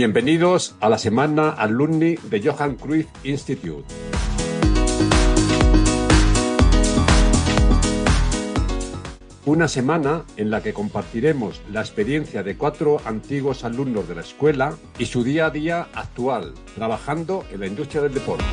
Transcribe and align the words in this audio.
Bienvenidos 0.00 0.76
a 0.80 0.88
la 0.88 0.96
semana 0.96 1.50
alumni 1.50 2.14
de 2.14 2.40
Johan 2.40 2.76
Cruyff 2.76 3.06
Institute. 3.22 3.84
Una 9.44 9.68
semana 9.68 10.24
en 10.38 10.48
la 10.50 10.62
que 10.62 10.72
compartiremos 10.72 11.60
la 11.70 11.80
experiencia 11.80 12.42
de 12.42 12.56
cuatro 12.56 13.02
antiguos 13.04 13.62
alumnos 13.62 14.08
de 14.08 14.14
la 14.14 14.22
escuela 14.22 14.74
y 14.98 15.04
su 15.04 15.22
día 15.22 15.44
a 15.44 15.50
día 15.50 15.88
actual, 15.92 16.54
trabajando 16.74 17.44
en 17.52 17.60
la 17.60 17.66
industria 17.66 18.00
del 18.00 18.14
deporte. 18.14 18.44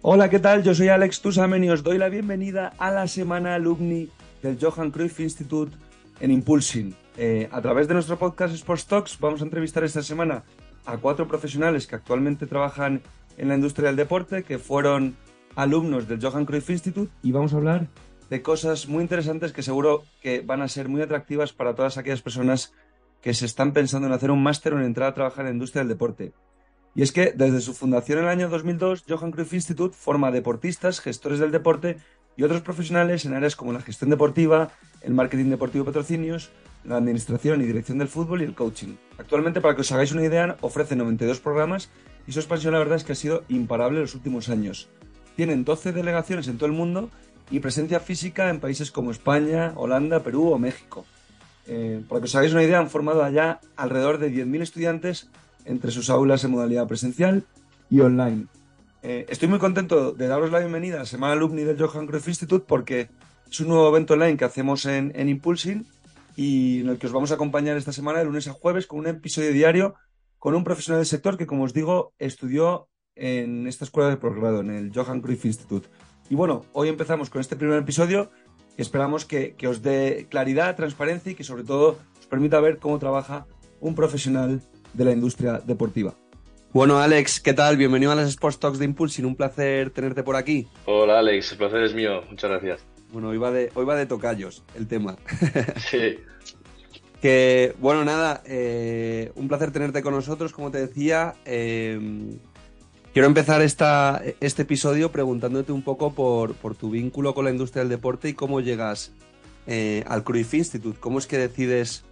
Hola, 0.00 0.30
¿qué 0.30 0.38
tal? 0.38 0.62
Yo 0.62 0.74
soy 0.74 0.88
Alex 0.88 1.20
Tusamen 1.20 1.62
y 1.62 1.68
os 1.68 1.82
doy 1.82 1.98
la 1.98 2.08
bienvenida 2.08 2.72
a 2.78 2.90
la 2.90 3.06
semana 3.06 3.54
alumni 3.54 4.08
del 4.42 4.56
Johan 4.58 4.90
Cruyff 4.90 5.20
Institute 5.20 5.76
en 6.20 6.30
Impulsing. 6.30 7.03
Eh, 7.16 7.48
a 7.52 7.60
través 7.60 7.86
de 7.86 7.94
nuestro 7.94 8.18
podcast 8.18 8.52
Sports 8.54 8.86
Talks 8.86 9.20
vamos 9.20 9.40
a 9.40 9.44
entrevistar 9.44 9.84
esta 9.84 10.02
semana 10.02 10.42
a 10.84 10.96
cuatro 10.96 11.28
profesionales 11.28 11.86
que 11.86 11.94
actualmente 11.94 12.46
trabajan 12.46 13.02
en 13.36 13.48
la 13.48 13.54
industria 13.54 13.86
del 13.86 13.96
deporte, 13.96 14.42
que 14.42 14.58
fueron 14.58 15.16
alumnos 15.54 16.08
del 16.08 16.20
Johan 16.20 16.44
Cruyff 16.44 16.70
Institute 16.70 17.12
y 17.22 17.30
vamos 17.30 17.54
a 17.54 17.58
hablar 17.58 17.86
de 18.30 18.42
cosas 18.42 18.88
muy 18.88 19.02
interesantes 19.02 19.52
que 19.52 19.62
seguro 19.62 20.02
que 20.22 20.40
van 20.40 20.60
a 20.60 20.68
ser 20.68 20.88
muy 20.88 21.02
atractivas 21.02 21.52
para 21.52 21.76
todas 21.76 21.98
aquellas 21.98 22.22
personas 22.22 22.72
que 23.22 23.32
se 23.32 23.46
están 23.46 23.72
pensando 23.72 24.08
en 24.08 24.12
hacer 24.12 24.32
un 24.32 24.42
máster 24.42 24.74
o 24.74 24.80
en 24.80 24.84
entrar 24.84 25.10
a 25.10 25.14
trabajar 25.14 25.40
en 25.40 25.50
la 25.50 25.54
industria 25.54 25.82
del 25.82 25.88
deporte. 25.90 26.32
Y 26.96 27.02
es 27.02 27.12
que 27.12 27.32
desde 27.32 27.60
su 27.60 27.74
fundación 27.74 28.18
en 28.18 28.24
el 28.24 28.30
año 28.30 28.48
2002, 28.48 29.04
Johan 29.08 29.30
Cruyff 29.30 29.52
Institute 29.52 29.96
forma 29.96 30.30
deportistas, 30.32 31.00
gestores 31.00 31.38
del 31.38 31.52
deporte 31.52 31.98
y 32.36 32.42
otros 32.42 32.62
profesionales 32.62 33.24
en 33.24 33.34
áreas 33.34 33.56
como 33.56 33.72
la 33.72 33.80
gestión 33.80 34.10
deportiva, 34.10 34.70
el 35.00 35.14
marketing 35.14 35.50
deportivo 35.50 35.84
patrocinios, 35.84 36.50
la 36.84 36.96
administración 36.96 37.62
y 37.62 37.66
dirección 37.66 37.98
del 37.98 38.08
fútbol 38.08 38.42
y 38.42 38.44
el 38.44 38.54
coaching. 38.54 38.94
Actualmente, 39.18 39.60
para 39.60 39.74
que 39.74 39.82
os 39.82 39.92
hagáis 39.92 40.12
una 40.12 40.24
idea, 40.24 40.56
ofrece 40.60 40.96
92 40.96 41.40
programas 41.40 41.90
y 42.26 42.32
su 42.32 42.40
expansión 42.40 42.72
la 42.72 42.78
verdad 42.78 42.96
es 42.96 43.04
que 43.04 43.12
ha 43.12 43.16
sido 43.16 43.44
imparable 43.48 43.98
en 43.98 44.02
los 44.02 44.14
últimos 44.14 44.48
años. 44.48 44.88
Tienen 45.36 45.64
12 45.64 45.92
delegaciones 45.92 46.48
en 46.48 46.56
todo 46.56 46.66
el 46.66 46.72
mundo 46.72 47.10
y 47.50 47.60
presencia 47.60 48.00
física 48.00 48.50
en 48.50 48.60
países 48.60 48.90
como 48.90 49.10
España, 49.10 49.72
Holanda, 49.76 50.20
Perú 50.20 50.50
o 50.50 50.58
México. 50.58 51.04
Eh, 51.66 52.02
para 52.08 52.20
que 52.20 52.26
os 52.26 52.34
hagáis 52.34 52.52
una 52.52 52.62
idea, 52.62 52.78
han 52.78 52.90
formado 52.90 53.24
allá 53.24 53.60
alrededor 53.76 54.18
de 54.18 54.32
10.000 54.32 54.62
estudiantes 54.62 55.28
entre 55.64 55.90
sus 55.90 56.10
aulas 56.10 56.44
en 56.44 56.50
modalidad 56.50 56.86
presencial 56.86 57.44
y 57.90 58.00
online. 58.00 58.46
Eh, 59.02 59.26
estoy 59.28 59.48
muy 59.48 59.58
contento 59.58 60.12
de 60.12 60.28
daros 60.28 60.50
la 60.50 60.60
bienvenida 60.60 60.96
a 60.96 60.98
la 61.00 61.06
Semana 61.06 61.34
Alumni 61.34 61.62
del 61.62 61.78
Johan 61.78 62.06
Cruyff 62.06 62.28
Institute 62.28 62.64
porque 62.66 63.08
es 63.50 63.60
un 63.60 63.68
nuevo 63.68 63.88
evento 63.88 64.14
online 64.14 64.36
que 64.36 64.44
hacemos 64.44 64.86
en, 64.86 65.12
en 65.14 65.28
Impulsing 65.28 65.86
y 66.36 66.80
en 66.80 66.88
el 66.88 66.98
que 66.98 67.06
os 67.06 67.12
vamos 67.12 67.30
a 67.30 67.34
acompañar 67.34 67.76
esta 67.76 67.92
semana 67.92 68.18
de 68.18 68.24
lunes 68.24 68.48
a 68.48 68.52
jueves 68.52 68.86
con 68.86 69.00
un 69.00 69.06
episodio 69.06 69.52
diario 69.52 69.94
con 70.38 70.54
un 70.54 70.62
profesional 70.62 71.00
del 71.00 71.06
sector 71.06 71.38
que, 71.38 71.46
como 71.46 71.64
os 71.64 71.72
digo, 71.72 72.12
estudió 72.18 72.88
en 73.16 73.66
esta 73.66 73.86
escuela 73.86 74.10
de 74.10 74.18
posgrado, 74.18 74.60
en 74.60 74.70
el 74.70 74.92
Johan 74.94 75.22
Cruyff 75.22 75.46
Institute. 75.46 75.88
Y 76.28 76.34
bueno, 76.34 76.66
hoy 76.74 76.90
empezamos 76.90 77.30
con 77.30 77.40
este 77.40 77.56
primer 77.56 77.78
episodio 77.78 78.30
y 78.76 78.82
esperamos 78.82 79.24
que, 79.24 79.54
que 79.54 79.68
os 79.68 79.80
dé 79.80 80.26
claridad, 80.28 80.76
transparencia 80.76 81.32
y 81.32 81.34
que 81.34 81.44
sobre 81.44 81.64
todo 81.64 81.98
os 82.18 82.26
permita 82.26 82.60
ver 82.60 82.78
cómo 82.78 82.98
trabaja 82.98 83.46
un 83.80 83.94
profesional 83.94 84.60
de 84.92 85.04
la 85.06 85.12
industria 85.12 85.62
deportiva. 85.64 86.14
Bueno, 86.74 86.98
Alex, 86.98 87.40
¿qué 87.40 87.54
tal? 87.54 87.78
Bienvenido 87.78 88.12
a 88.12 88.14
las 88.16 88.28
Sports 88.28 88.58
Talks 88.58 88.78
de 88.78 88.84
Impulsing. 88.84 89.24
Un 89.24 89.36
placer 89.36 89.90
tenerte 89.90 90.22
por 90.24 90.36
aquí. 90.36 90.66
Hola, 90.86 91.20
Alex. 91.20 91.52
El 91.52 91.58
placer 91.58 91.84
es 91.84 91.94
mío. 91.94 92.22
Muchas 92.28 92.50
gracias. 92.50 92.93
Bueno, 93.14 93.28
hoy 93.28 93.38
va 93.38 93.52
de, 93.52 93.70
hoy 93.74 93.84
va 93.84 93.94
de 93.94 94.06
tocayos 94.06 94.64
el 94.74 94.88
tema. 94.88 95.16
Sí. 95.90 96.18
que, 97.22 97.76
bueno, 97.78 98.04
nada, 98.04 98.42
eh, 98.44 99.30
un 99.36 99.46
placer 99.46 99.70
tenerte 99.70 100.02
con 100.02 100.14
nosotros, 100.14 100.52
como 100.52 100.72
te 100.72 100.78
decía. 100.78 101.34
Eh, 101.44 102.36
quiero 103.12 103.28
empezar 103.28 103.62
esta, 103.62 104.20
este 104.40 104.62
episodio 104.62 105.12
preguntándote 105.12 105.70
un 105.70 105.82
poco 105.82 106.12
por, 106.12 106.54
por, 106.56 106.74
tu 106.74 106.90
vínculo 106.90 107.34
con 107.34 107.44
la 107.44 107.52
industria 107.52 107.82
del 107.82 107.88
deporte 107.88 108.28
y 108.30 108.34
cómo 108.34 108.60
llegas 108.60 109.12
eh, 109.68 110.02
al 110.08 110.24
Cruyff 110.24 110.52
Institute. 110.52 110.98
¿Cómo 110.98 111.20
es 111.20 111.28
que 111.28 111.38
decides 111.38 112.04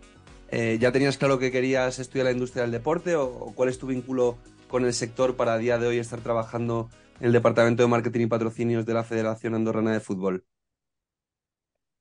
eh, 0.52 0.78
¿Ya 0.78 0.92
tenías 0.92 1.18
claro 1.18 1.40
que 1.40 1.50
querías 1.50 1.98
estudiar 1.98 2.26
la 2.26 2.32
industria 2.32 2.62
del 2.62 2.70
deporte 2.70 3.16
o, 3.16 3.24
o, 3.24 3.54
cuál 3.54 3.70
es 3.70 3.78
tu 3.78 3.88
vínculo 3.88 4.36
con 4.68 4.84
el 4.84 4.94
sector 4.94 5.34
para 5.34 5.54
a 5.54 5.58
día 5.58 5.78
de 5.78 5.88
hoy 5.88 5.98
estar 5.98 6.20
trabajando 6.20 6.90
en 7.18 7.26
el 7.26 7.32
Departamento 7.32 7.82
de 7.82 7.88
Marketing 7.88 8.20
y 8.20 8.26
Patrocinios 8.26 8.86
de 8.86 8.94
la 8.94 9.02
Federación 9.02 9.54
Andorrana 9.54 9.92
de 9.92 10.00
Fútbol? 10.00 10.44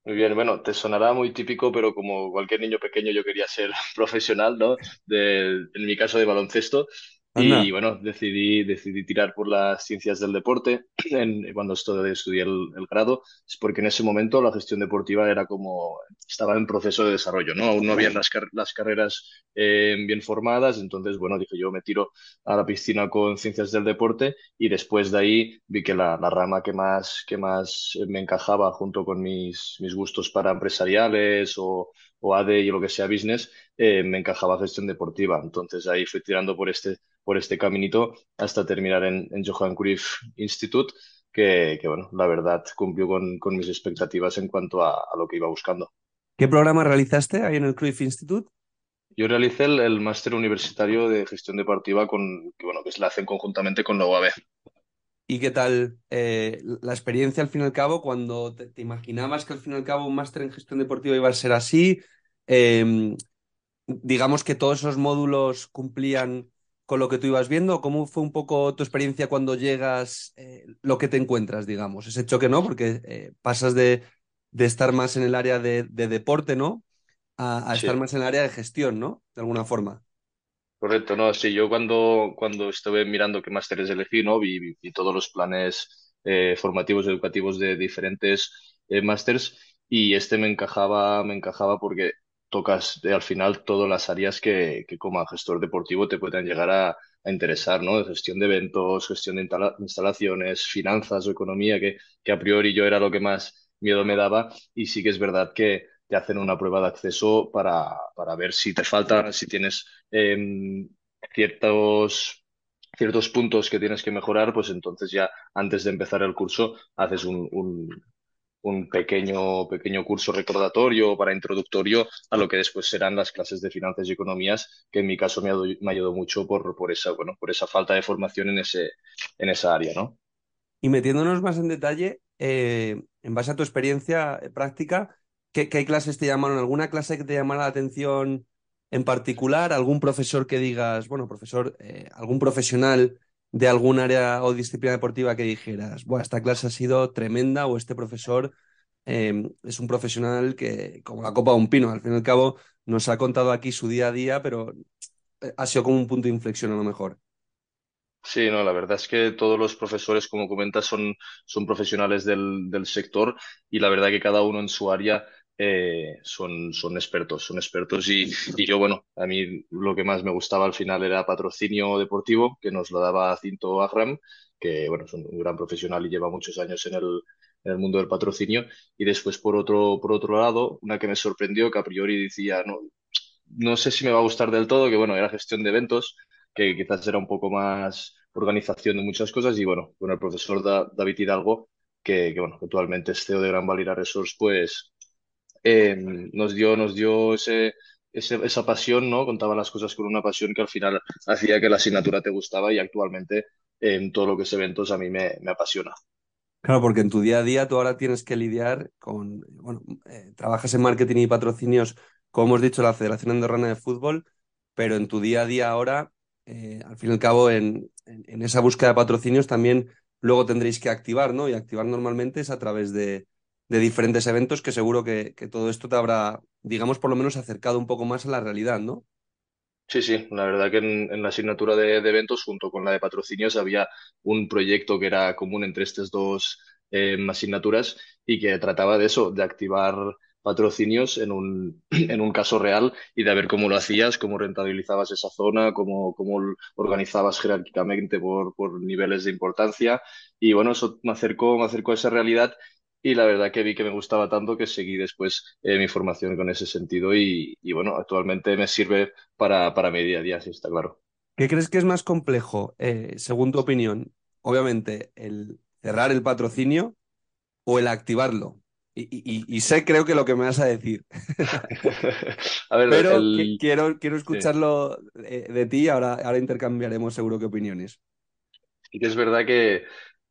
Muy 0.04 0.16
bien, 0.16 0.34
bueno, 0.34 0.62
te 0.64 0.74
sonará 0.74 1.14
muy 1.14 1.32
típico, 1.32 1.72
pero 1.72 1.94
como 1.94 2.32
cualquier 2.32 2.60
niño 2.62 2.80
pequeño 2.80 3.12
yo 3.12 3.24
quería 3.24 3.48
ser 3.48 3.70
profesional, 3.96 4.58
¿no? 4.58 4.76
De, 5.06 5.48
en 5.74 5.86
mi 5.86 5.96
caso 5.96 6.18
de 6.18 6.26
baloncesto. 6.26 6.88
Anda. 7.34 7.64
Y 7.64 7.72
bueno, 7.72 7.96
decidí, 7.96 8.66
decidí 8.66 9.06
tirar 9.06 9.34
por 9.34 9.48
las 9.48 9.86
ciencias 9.86 10.20
del 10.20 10.34
deporte 10.34 10.88
en, 11.12 11.54
cuando 11.54 11.74
estudié, 11.74 12.12
estudié 12.12 12.44
el, 12.44 12.68
el, 12.76 12.86
grado, 12.90 13.24
es 13.48 13.58
porque 13.58 13.80
en 13.80 13.88
ese 13.88 14.04
momento 14.04 14.42
la 14.42 14.52
gestión 14.52 14.82
deportiva 14.82 15.30
era 15.32 15.46
como, 15.46 15.98
estaba 16.28 16.58
en 16.58 16.68
proceso 16.68 17.06
de 17.06 17.12
desarrollo, 17.12 17.56
¿no? 17.56 17.66
Aún 17.66 17.86
no 17.88 17.94
habían 17.94 18.16
las, 18.16 18.30
car 18.30 18.48
las 18.52 18.74
carreras 18.74 19.30
eh, 19.56 19.96
bien 20.06 20.22
formadas, 20.22 20.80
entonces, 20.80 21.18
bueno, 21.18 21.40
dije 21.40 21.58
yo 21.58 21.72
me 21.72 21.82
tiro 21.82 22.12
a 22.44 22.58
la 22.58 22.66
piscina 22.66 23.10
con 23.10 23.38
ciencias 23.38 23.72
del 23.72 23.86
deporte 23.86 24.36
y 24.58 24.68
después 24.68 25.10
de 25.12 25.20
ahí 25.20 25.62
vi 25.68 25.84
que 25.84 25.96
la, 25.96 26.18
la 26.18 26.30
rama 26.30 26.62
que 26.62 26.74
más, 26.74 27.24
que 27.26 27.38
más 27.38 27.98
me 28.08 28.20
encajaba 28.20 28.74
junto 28.74 29.06
con 29.06 29.22
mis, 29.22 29.78
mis 29.80 29.96
gustos 29.96 30.30
para 30.32 30.52
empresariales 30.52 31.54
o, 31.58 31.92
o 32.22 32.36
AD 32.36 32.50
y 32.52 32.72
lo 32.72 32.80
que 32.80 32.90
sea 32.90 33.08
business, 33.08 33.52
eh, 33.78 34.04
me 34.04 34.20
encajaba 34.20 34.60
gestión 34.60 34.88
deportiva. 34.88 35.42
Entonces 35.44 35.88
ahí 35.88 36.06
fui 36.06 36.22
tirando 36.22 36.56
por 36.56 36.70
este, 36.70 36.98
por 37.24 37.38
este 37.38 37.58
caminito 37.58 38.14
hasta 38.38 38.66
terminar 38.66 39.04
en, 39.04 39.28
en 39.32 39.44
Johan 39.44 39.76
Cruyff 39.76 40.18
Institute, 40.38 40.94
que, 41.32 41.78
que, 41.82 41.88
bueno, 41.88 42.10
la 42.14 42.28
verdad 42.28 42.64
cumplió 42.76 43.08
con, 43.08 43.40
con 43.40 43.56
mis 43.56 43.68
expectativas 43.68 44.38
en 44.38 44.48
cuanto 44.48 44.82
a, 44.82 44.92
a, 44.92 45.18
lo 45.18 45.28
que 45.28 45.38
iba 45.38 45.48
buscando. 45.48 45.92
¿Qué 46.38 46.48
programa 46.48 46.84
realizaste 46.84 47.44
ahí 47.44 47.58
en 47.58 47.66
el 47.66 47.76
Cruyff 47.76 48.02
Institute? 48.02 48.50
Yo 49.16 49.28
realicé 49.28 49.66
el, 49.66 49.80
el 49.80 50.00
máster 50.00 50.34
universitario 50.34 51.10
de 51.10 51.26
gestión 51.26 51.58
deportiva 51.58 52.08
con, 52.08 52.54
que 52.58 52.66
bueno, 52.66 52.82
que 52.84 52.92
se 52.92 53.02
la 53.02 53.08
hacen 53.08 53.26
conjuntamente 53.26 53.84
con 53.84 53.98
la 53.98 54.06
UAB. 54.06 54.32
¿Y 55.32 55.40
qué 55.40 55.50
tal 55.50 55.98
eh, 56.10 56.62
la 56.82 56.92
experiencia 56.92 57.42
al 57.42 57.48
fin 57.48 57.62
y 57.62 57.64
al 57.64 57.72
cabo 57.72 58.02
cuando 58.02 58.54
te, 58.54 58.68
te, 58.68 58.82
imaginabas 58.82 59.46
que 59.46 59.54
al 59.54 59.60
fin 59.60 59.72
y 59.72 59.76
al 59.78 59.86
cabo 59.86 60.06
un 60.06 60.14
máster 60.14 60.42
en 60.42 60.52
gestión 60.52 60.78
deportiva 60.78 61.16
iba 61.16 61.30
a 61.30 61.34
ser 61.34 61.54
así? 61.54 62.02
Eh, 62.48 63.16
digamos 63.88 64.44
que 64.44 64.56
todos 64.56 64.80
esos 64.80 64.98
módulos 64.98 65.68
cumplían 65.68 66.52
con 66.86 67.00
lo 67.00 67.08
que 67.08 67.18
tú 67.18 67.28
ibas 67.28 67.48
viendo? 67.48 67.80
¿Cómo 67.80 68.08
fue 68.08 68.24
un 68.24 68.34
poco 68.34 68.76
tu 68.76 68.84
experiencia 68.84 69.28
cuando 69.30 69.56
llegas, 69.56 70.34
eh, 70.36 70.66
lo 70.82 70.98
que 70.98 71.08
te 71.08 71.16
encuentras, 71.16 71.66
digamos? 71.66 72.08
Ese 72.08 72.26
choque, 72.26 72.50
¿no? 72.50 72.62
Porque 72.62 73.00
eh, 73.06 73.32
pasas 73.42 73.74
de, 73.74 74.04
de, 74.52 74.66
estar 74.66 74.92
más 74.92 75.16
en 75.16 75.24
el 75.24 75.34
área 75.34 75.60
de, 75.60 75.84
de 75.84 76.10
deporte, 76.10 76.58
¿no? 76.58 76.84
A, 77.38 77.72
a 77.72 77.76
Sí. 77.78 77.86
estar 77.86 77.96
más 77.96 78.14
en 78.14 78.20
el 78.20 78.28
área 78.28 78.42
de 78.42 78.50
gestión, 78.50 79.00
¿no? 79.00 79.24
De 79.34 79.44
alguna 79.44 79.64
forma. 79.64 80.04
Correcto, 80.82 81.16
no, 81.16 81.32
sí, 81.36 81.54
yo 81.54 81.70
cuando, 81.70 82.34
cuando 82.36 82.70
estuve 82.70 83.06
mirando 83.06 83.42
qué 83.44 83.52
másteres 83.52 83.88
elegí, 83.92 84.24
¿no? 84.24 84.40
Vi, 84.40 84.76
todos 84.96 85.14
los 85.14 85.30
planes 85.30 86.16
eh, 86.24 86.56
formativos 86.58 87.06
educativos 87.08 87.60
de 87.60 87.76
diferentes 87.78 88.52
eh, 88.88 89.02
másters 89.04 89.56
y 89.88 90.16
este 90.16 90.40
me 90.40 90.50
encajaba, 90.50 91.24
me 91.24 91.36
encajaba 91.36 91.78
porque 91.78 92.14
tocas 92.50 93.00
de, 93.04 93.14
al 93.14 93.22
final 93.22 93.64
todas 93.64 93.88
las 93.88 94.10
áreas 94.10 94.42
que, 94.42 94.86
que 94.88 94.98
como 94.98 95.24
gestor 95.28 95.60
deportivo 95.60 96.08
te 96.08 96.18
puedan 96.18 96.46
llegar 96.46 96.72
a, 96.72 96.90
a 97.24 97.32
interesar, 97.32 97.84
¿no? 97.84 98.04
Gestión 98.04 98.40
de 98.40 98.48
eventos, 98.48 99.08
gestión 99.08 99.36
de 99.36 99.44
instala- 99.44 99.76
instalaciones, 99.80 100.64
finanzas 100.66 101.28
o 101.28 101.32
economía, 101.32 101.80
que, 101.80 101.98
que 102.24 102.32
a 102.32 102.40
priori 102.40 102.74
yo 102.74 102.86
era 102.86 103.00
lo 103.00 103.12
que 103.12 103.20
más 103.20 103.70
miedo 103.82 104.04
me 104.04 104.16
daba 104.16 104.50
y 104.74 104.88
sí 104.88 105.04
que 105.04 105.10
es 105.10 105.20
verdad 105.20 105.54
que 105.54 105.86
te 106.12 106.18
hacen 106.18 106.38
una 106.38 106.58
prueba 106.58 106.82
de 106.82 106.88
acceso 106.88 107.50
para, 107.54 107.98
para 108.14 108.36
ver 108.36 108.52
si 108.52 108.74
te 108.74 108.84
falta, 108.84 109.32
si 109.32 109.48
tienes 109.48 109.86
em, 110.12 110.90
ciertos, 111.34 112.46
ciertos 112.98 113.30
puntos 113.30 113.70
que 113.70 113.80
tienes 113.80 114.04
que 114.04 114.12
mejorar, 114.12 114.54
pues 114.54 114.70
entonces 114.72 115.10
ya 115.10 115.30
antes 115.54 115.86
de 115.86 115.92
empezar 115.92 116.22
el 116.22 116.34
curso 116.34 116.76
haces 116.98 117.24
un, 117.24 117.48
un, 118.62 118.90
pequeño, 118.90 119.70
pequeño 119.70 120.04
curso 120.04 120.34
recordatorio 120.34 121.16
para 121.16 121.34
introductorio 121.34 122.10
a 122.30 122.36
lo 122.36 122.50
que 122.50 122.58
después 122.58 122.88
serán 122.90 123.16
las 123.16 123.32
clases 123.32 123.62
de 123.62 123.72
finanzas 123.72 124.10
y 124.10 124.12
economías, 124.12 124.86
que 124.92 125.00
en 125.00 125.08
mi 125.08 125.16
caso 125.16 125.42
me 125.42 125.78
me 125.80 125.92
ayudado 125.94 126.14
mucho 126.14 126.46
por, 126.46 126.76
por 126.76 126.92
esa, 126.92 127.14
bueno, 127.14 127.38
por 127.40 127.50
esa 127.52 127.68
falta 127.68 127.94
de 127.94 128.02
formación 128.02 128.50
en 128.50 128.60
ese, 128.60 128.90
en 129.38 129.48
esa 129.48 129.74
área, 129.74 129.94
¿no? 129.96 130.18
Y 130.82 130.90
metiéndonos 130.90 131.42
más 131.42 131.58
en 131.58 131.70
detalle, 131.70 132.20
eh, 132.38 133.02
en 133.24 133.34
base 133.34 133.52
a 133.52 133.56
tu 133.56 133.64
experiencia 133.64 134.38
eh, 134.42 134.50
práctica, 134.50 135.16
¿qué, 135.52 135.70
¿qué, 135.70 135.86
clases 135.86 136.18
te 136.18 136.26
llamaron? 136.28 136.58
¿Alguna 136.58 136.90
clase 136.90 137.18
que 137.18 137.24
te 137.24 137.34
llamara 137.34 137.62
la 137.62 137.68
atención 137.68 138.46
en 138.92 139.04
particular? 139.04 139.74
¿Algún 139.74 140.00
profesor 140.00 140.48
que 140.48 140.60
digas, 140.60 141.08
bueno, 141.08 141.28
profesor, 141.28 141.76
eh, 141.80 142.10
algún 142.14 142.40
profesional 142.40 143.20
de 143.52 143.68
algún 143.68 144.00
área 144.00 144.44
o 144.44 144.54
disciplina 144.54 144.94
deportiva 144.94 145.36
que 145.36 145.44
dijeras, 145.44 146.06
bueno, 146.06 146.24
esta 146.24 146.42
clase 146.42 146.68
ha 146.68 146.70
sido 146.70 147.12
tremenda 147.12 147.66
o 147.68 147.78
este 147.78 147.96
profesor 147.96 148.54
em, 149.06 149.52
es 149.64 149.80
un 149.80 149.88
profesional 149.88 150.56
que, 150.56 151.02
como 151.04 151.24
la 151.24 151.34
copa 151.34 151.52
de 151.52 151.58
un 151.58 151.70
pino, 151.70 151.92
al 151.92 152.02
fin 152.02 152.14
y 152.14 152.16
al 152.16 152.24
cabo, 152.24 152.58
nos 152.86 153.10
ha 153.10 153.18
contado 153.18 153.52
aquí 153.52 153.72
su 153.72 153.88
día 153.88 154.08
a 154.08 154.12
día, 154.12 154.42
pero 154.42 154.74
eh, 155.42 155.54
ha 155.58 155.66
sido 155.66 155.84
como 155.84 155.98
un 155.98 156.08
punto 156.08 156.28
de 156.28 156.34
inflexión 156.34 156.72
a 156.72 156.76
lo 156.76 156.84
mejor. 156.84 157.20
Sí, 158.24 158.50
no, 158.52 158.64
la 158.64 158.72
verdad 158.72 158.98
es 158.98 159.08
que 159.08 159.32
todos 159.32 159.58
los 159.58 159.76
profesores, 159.76 160.28
como 160.28 160.48
comentas, 160.48 160.86
son, 160.86 161.16
son 161.46 161.66
profesionales 161.66 162.24
del, 162.24 162.70
del 162.70 162.86
sector 162.86 163.36
y 163.70 163.80
la 163.80 163.90
verdad 163.90 164.10
que 164.10 164.20
cada 164.20 164.44
uno 164.44 164.60
en 164.60 164.70
su 164.70 164.92
área 164.92 165.26
eh, 165.58 166.18
son, 166.24 166.74
son 166.74 166.96
expertos, 166.96 167.44
son 167.44 167.58
expertos. 167.58 168.08
Y, 168.10 168.32
y 168.58 168.66
yo, 168.68 168.78
bueno, 168.80 169.06
a 169.16 169.26
mí 169.28 169.66
lo 169.72 169.96
que 169.96 170.04
más 170.04 170.24
me 170.24 170.32
gustaba 170.32 170.66
al 170.66 170.74
final 170.74 171.04
era 171.04 171.26
patrocinio 171.26 171.98
deportivo, 172.00 172.58
que 172.62 172.72
nos 172.72 172.92
lo 172.92 173.00
daba 173.00 173.36
Cinto 173.38 173.82
Agram, 173.82 174.18
que, 174.60 174.88
bueno, 174.90 175.06
es 175.06 175.14
un, 175.14 175.26
un 175.30 175.40
gran 175.40 175.58
profesional 175.58 176.06
y 176.06 176.10
lleva 176.10 176.30
muchos 176.30 176.58
años 176.60 176.86
en 176.88 176.96
el, 176.96 177.22
en 177.64 177.72
el 177.74 177.78
mundo 177.80 177.98
del 178.00 178.08
patrocinio. 178.08 178.66
Y 178.98 179.06
después, 179.06 179.38
por 179.38 179.56
otro, 179.56 180.00
por 180.02 180.12
otro 180.14 180.40
lado, 180.40 180.80
una 180.82 181.00
que 181.00 181.08
me 181.08 181.16
sorprendió, 181.16 181.70
que 181.72 181.80
a 181.80 181.84
priori 181.84 182.24
decía, 182.24 182.64
no, 182.66 182.80
no 183.58 183.76
sé 183.78 183.92
si 183.92 184.06
me 184.06 184.12
va 184.12 184.20
a 184.20 184.22
gustar 184.22 184.52
del 184.52 184.68
todo, 184.68 184.90
que 184.90 184.96
bueno, 184.98 185.16
era 185.16 185.30
gestión 185.30 185.64
de 185.64 185.70
eventos, 185.70 186.16
que 186.54 186.76
quizás 186.76 187.06
era 187.08 187.18
un 187.18 187.28
poco 187.28 187.50
más 187.50 188.16
organización 188.34 188.98
de 188.98 189.04
muchas 189.04 189.32
cosas. 189.32 189.58
Y 189.60 189.66
bueno, 189.66 189.94
con 190.00 190.12
el 190.12 190.20
profesor 190.20 190.64
Da- 190.64 190.90
David 190.96 191.20
Hidalgo, 191.20 191.70
que, 192.04 192.34
que, 192.34 192.40
bueno, 192.40 192.58
actualmente 192.62 193.12
es 193.12 193.24
CEO 193.26 193.42
de 193.42 193.50
Gran 193.50 193.68
Valira 193.68 193.96
Resource, 193.96 194.36
pues 194.38 194.91
eh, 195.64 195.96
nos 196.34 196.54
dio, 196.56 196.76
nos 196.78 196.96
dio 196.96 197.34
ese, 197.34 197.74
esa 198.14 198.66
pasión, 198.66 199.10
¿no? 199.10 199.26
Contaba 199.26 199.56
las 199.56 199.72
cosas 199.72 199.96
con 199.96 200.06
una 200.08 200.22
pasión 200.22 200.54
que 200.54 200.62
al 200.62 200.68
final 200.70 201.00
hacía 201.28 201.60
que 201.62 201.70
la 201.70 201.78
asignatura 201.78 202.22
te 202.22 202.30
gustaba 202.30 202.74
y 202.74 202.80
actualmente 202.80 203.46
en 203.80 204.12
todo 204.12 204.28
lo 204.28 204.38
que 204.38 204.44
es 204.44 204.54
eventos 204.54 204.92
a 204.92 204.98
mí 204.98 205.10
me, 205.10 205.38
me 205.42 205.52
apasiona. 205.52 205.94
Claro, 206.62 206.82
porque 206.82 207.02
en 207.02 207.10
tu 207.10 207.22
día 207.22 207.40
a 207.40 207.44
día 207.44 207.68
tú 207.68 207.76
ahora 207.78 207.98
tienes 207.98 208.24
que 208.24 208.36
lidiar 208.36 208.92
con, 209.00 209.42
bueno, 209.50 209.82
eh, 210.06 210.32
trabajas 210.36 210.72
en 210.76 210.82
marketing 210.82 211.16
y 211.18 211.28
patrocinios, 211.28 211.96
como 212.30 212.48
hemos 212.50 212.62
dicho, 212.62 212.84
la 212.84 212.94
Federación 212.94 213.32
Andorrana 213.32 213.68
de 213.68 213.76
Fútbol, 213.76 214.26
pero 214.76 214.96
en 214.96 215.08
tu 215.08 215.20
día 215.22 215.42
a 215.42 215.46
día 215.48 215.70
ahora, 215.72 216.12
eh, 216.46 216.82
al 216.86 216.98
fin 216.98 217.10
y 217.10 217.14
al 217.14 217.20
cabo, 217.20 217.50
en, 217.50 217.90
en- 218.06 218.24
en 218.28 218.42
esa 218.44 218.60
búsqueda 218.60 218.90
de 218.90 218.96
patrocinios 218.96 219.48
también 219.48 219.90
luego 220.22 220.46
tendréis 220.46 220.80
que 220.80 220.90
activar, 220.90 221.34
¿no? 221.34 221.50
Y 221.50 221.54
activar 221.54 221.86
normalmente 221.88 222.42
es 222.42 222.52
a 222.52 222.60
través 222.60 222.94
de, 222.94 223.28
de 223.72 223.80
diferentes 223.88 224.28
eventos 224.28 224.62
que 224.64 224.72
seguro 224.80 225.04
que, 225.08 225.34
que 225.38 225.48
todo 225.48 225.70
esto 225.70 225.88
te 225.90 225.96
habrá, 225.96 226.42
digamos, 226.72 227.00
por 227.00 227.10
lo 227.10 227.16
menos 227.16 227.38
acercado 227.38 227.80
un 227.80 227.88
poco 227.88 228.06
más 228.06 228.26
a 228.26 228.30
la 228.30 228.42
realidad, 228.42 228.80
¿no? 228.80 229.06
Sí, 229.88 230.02
sí, 230.02 230.28
la 230.32 230.46
verdad 230.46 230.72
que 230.72 230.78
en, 230.78 231.14
en 231.14 231.22
la 231.22 231.30
asignatura 231.30 231.76
de, 231.76 231.98
eventos, 231.98 232.44
junto 232.44 232.72
con 232.72 232.86
la 232.86 232.92
de 232.92 233.00
patrocinios, 233.02 233.58
había 233.58 233.90
un 234.24 234.48
proyecto 234.48 234.98
que 235.00 235.08
era 235.08 235.36
común 235.36 235.66
entre 235.66 235.84
estas 235.84 236.10
dos 236.10 236.60
eh, 236.92 237.18
asignaturas 237.30 237.98
y 238.26 238.40
que 238.40 238.58
trataba 238.58 238.98
de 238.98 239.06
eso, 239.08 239.32
de 239.32 239.44
activar 239.44 239.96
patrocinios 240.42 241.18
en 241.18 241.32
un, 241.34 241.84
en 241.92 242.22
un 242.22 242.32
caso 242.32 242.58
real 242.58 242.94
y 243.16 243.24
de 243.26 243.36
ver 243.36 243.48
cómo 243.50 243.68
lo 243.68 243.76
hacías, 243.76 244.18
cómo 244.18 244.38
rentabilizabas 244.38 245.12
esa 245.12 245.30
zona, 245.30 245.74
cómo, 245.74 246.16
cómo 246.16 246.40
organizabas 246.76 247.40
jerárquicamente 247.42 248.18
por, 248.20 248.56
por 248.56 248.82
niveles 248.82 249.26
de 249.26 249.32
importancia. 249.32 250.02
Y 250.40 250.54
bueno, 250.54 250.72
eso 250.72 251.00
me 251.04 251.12
acercó, 251.12 251.58
me 251.58 251.66
acercó 251.66 251.92
a 251.92 251.96
esa 251.96 252.10
realidad 252.10 252.54
y 253.04 253.16
la 253.16 253.26
verdad 253.26 253.52
que 253.52 253.64
vi 253.64 253.76
que 253.76 253.84
me 253.84 253.90
gustaba 253.92 254.30
tanto 254.30 254.58
que 254.58 254.68
seguí 254.68 254.98
después 254.98 255.58
eh, 255.64 255.78
mi 255.78 255.88
formación 255.88 256.36
con 256.38 256.50
ese 256.50 256.66
sentido 256.66 257.14
y, 257.16 257.58
y 257.62 257.74
bueno, 257.74 257.96
actualmente 257.96 258.56
me 258.58 258.68
sirve 258.68 259.14
para, 259.38 259.74
para 259.74 259.92
mi 259.92 260.04
día 260.04 260.20
a 260.20 260.22
día, 260.22 260.42
sí, 260.42 260.50
está 260.52 260.70
claro. 260.70 261.02
¿Qué 261.36 261.48
crees 261.48 261.70
que 261.70 261.78
es 261.78 261.86
más 261.86 262.04
complejo, 262.04 262.76
eh, 262.78 263.14
según 263.18 263.52
tu 263.52 263.60
opinión? 263.60 264.14
Obviamente, 264.42 265.12
el 265.16 265.60
cerrar 265.82 266.12
el 266.12 266.22
patrocinio 266.24 266.96
o 267.66 267.80
el 267.80 267.88
activarlo. 267.88 268.60
Y, 268.96 269.04
y- 269.04 269.46
y- 269.48 269.62
sé, 269.62 269.86
creo 269.86 270.06
que 270.06 270.16
lo 270.16 270.26
que 270.26 270.36
me 270.36 270.46
vas 270.46 270.60
a 270.60 270.66
decir, 270.66 271.06
A 272.70 272.78
ver, 272.78 272.88
pero 272.88 273.10
el... 273.10 273.58
quiero, 273.58 274.00
quiero 274.00 274.18
Sí. 274.32 274.38
escucharlo 274.38 275.00
eh, 275.24 275.48
de 275.52 275.66
ti, 275.66 275.88
ahora, 275.90 276.14
ahora 276.16 276.38
intercambiaremos 276.38 277.14
seguro 277.14 277.40
que 277.40 277.46
opiniones. 277.46 278.02
Y 278.92 279.00
que 279.00 279.08
es 279.08 279.16
verdad 279.16 279.46
que, 279.46 279.84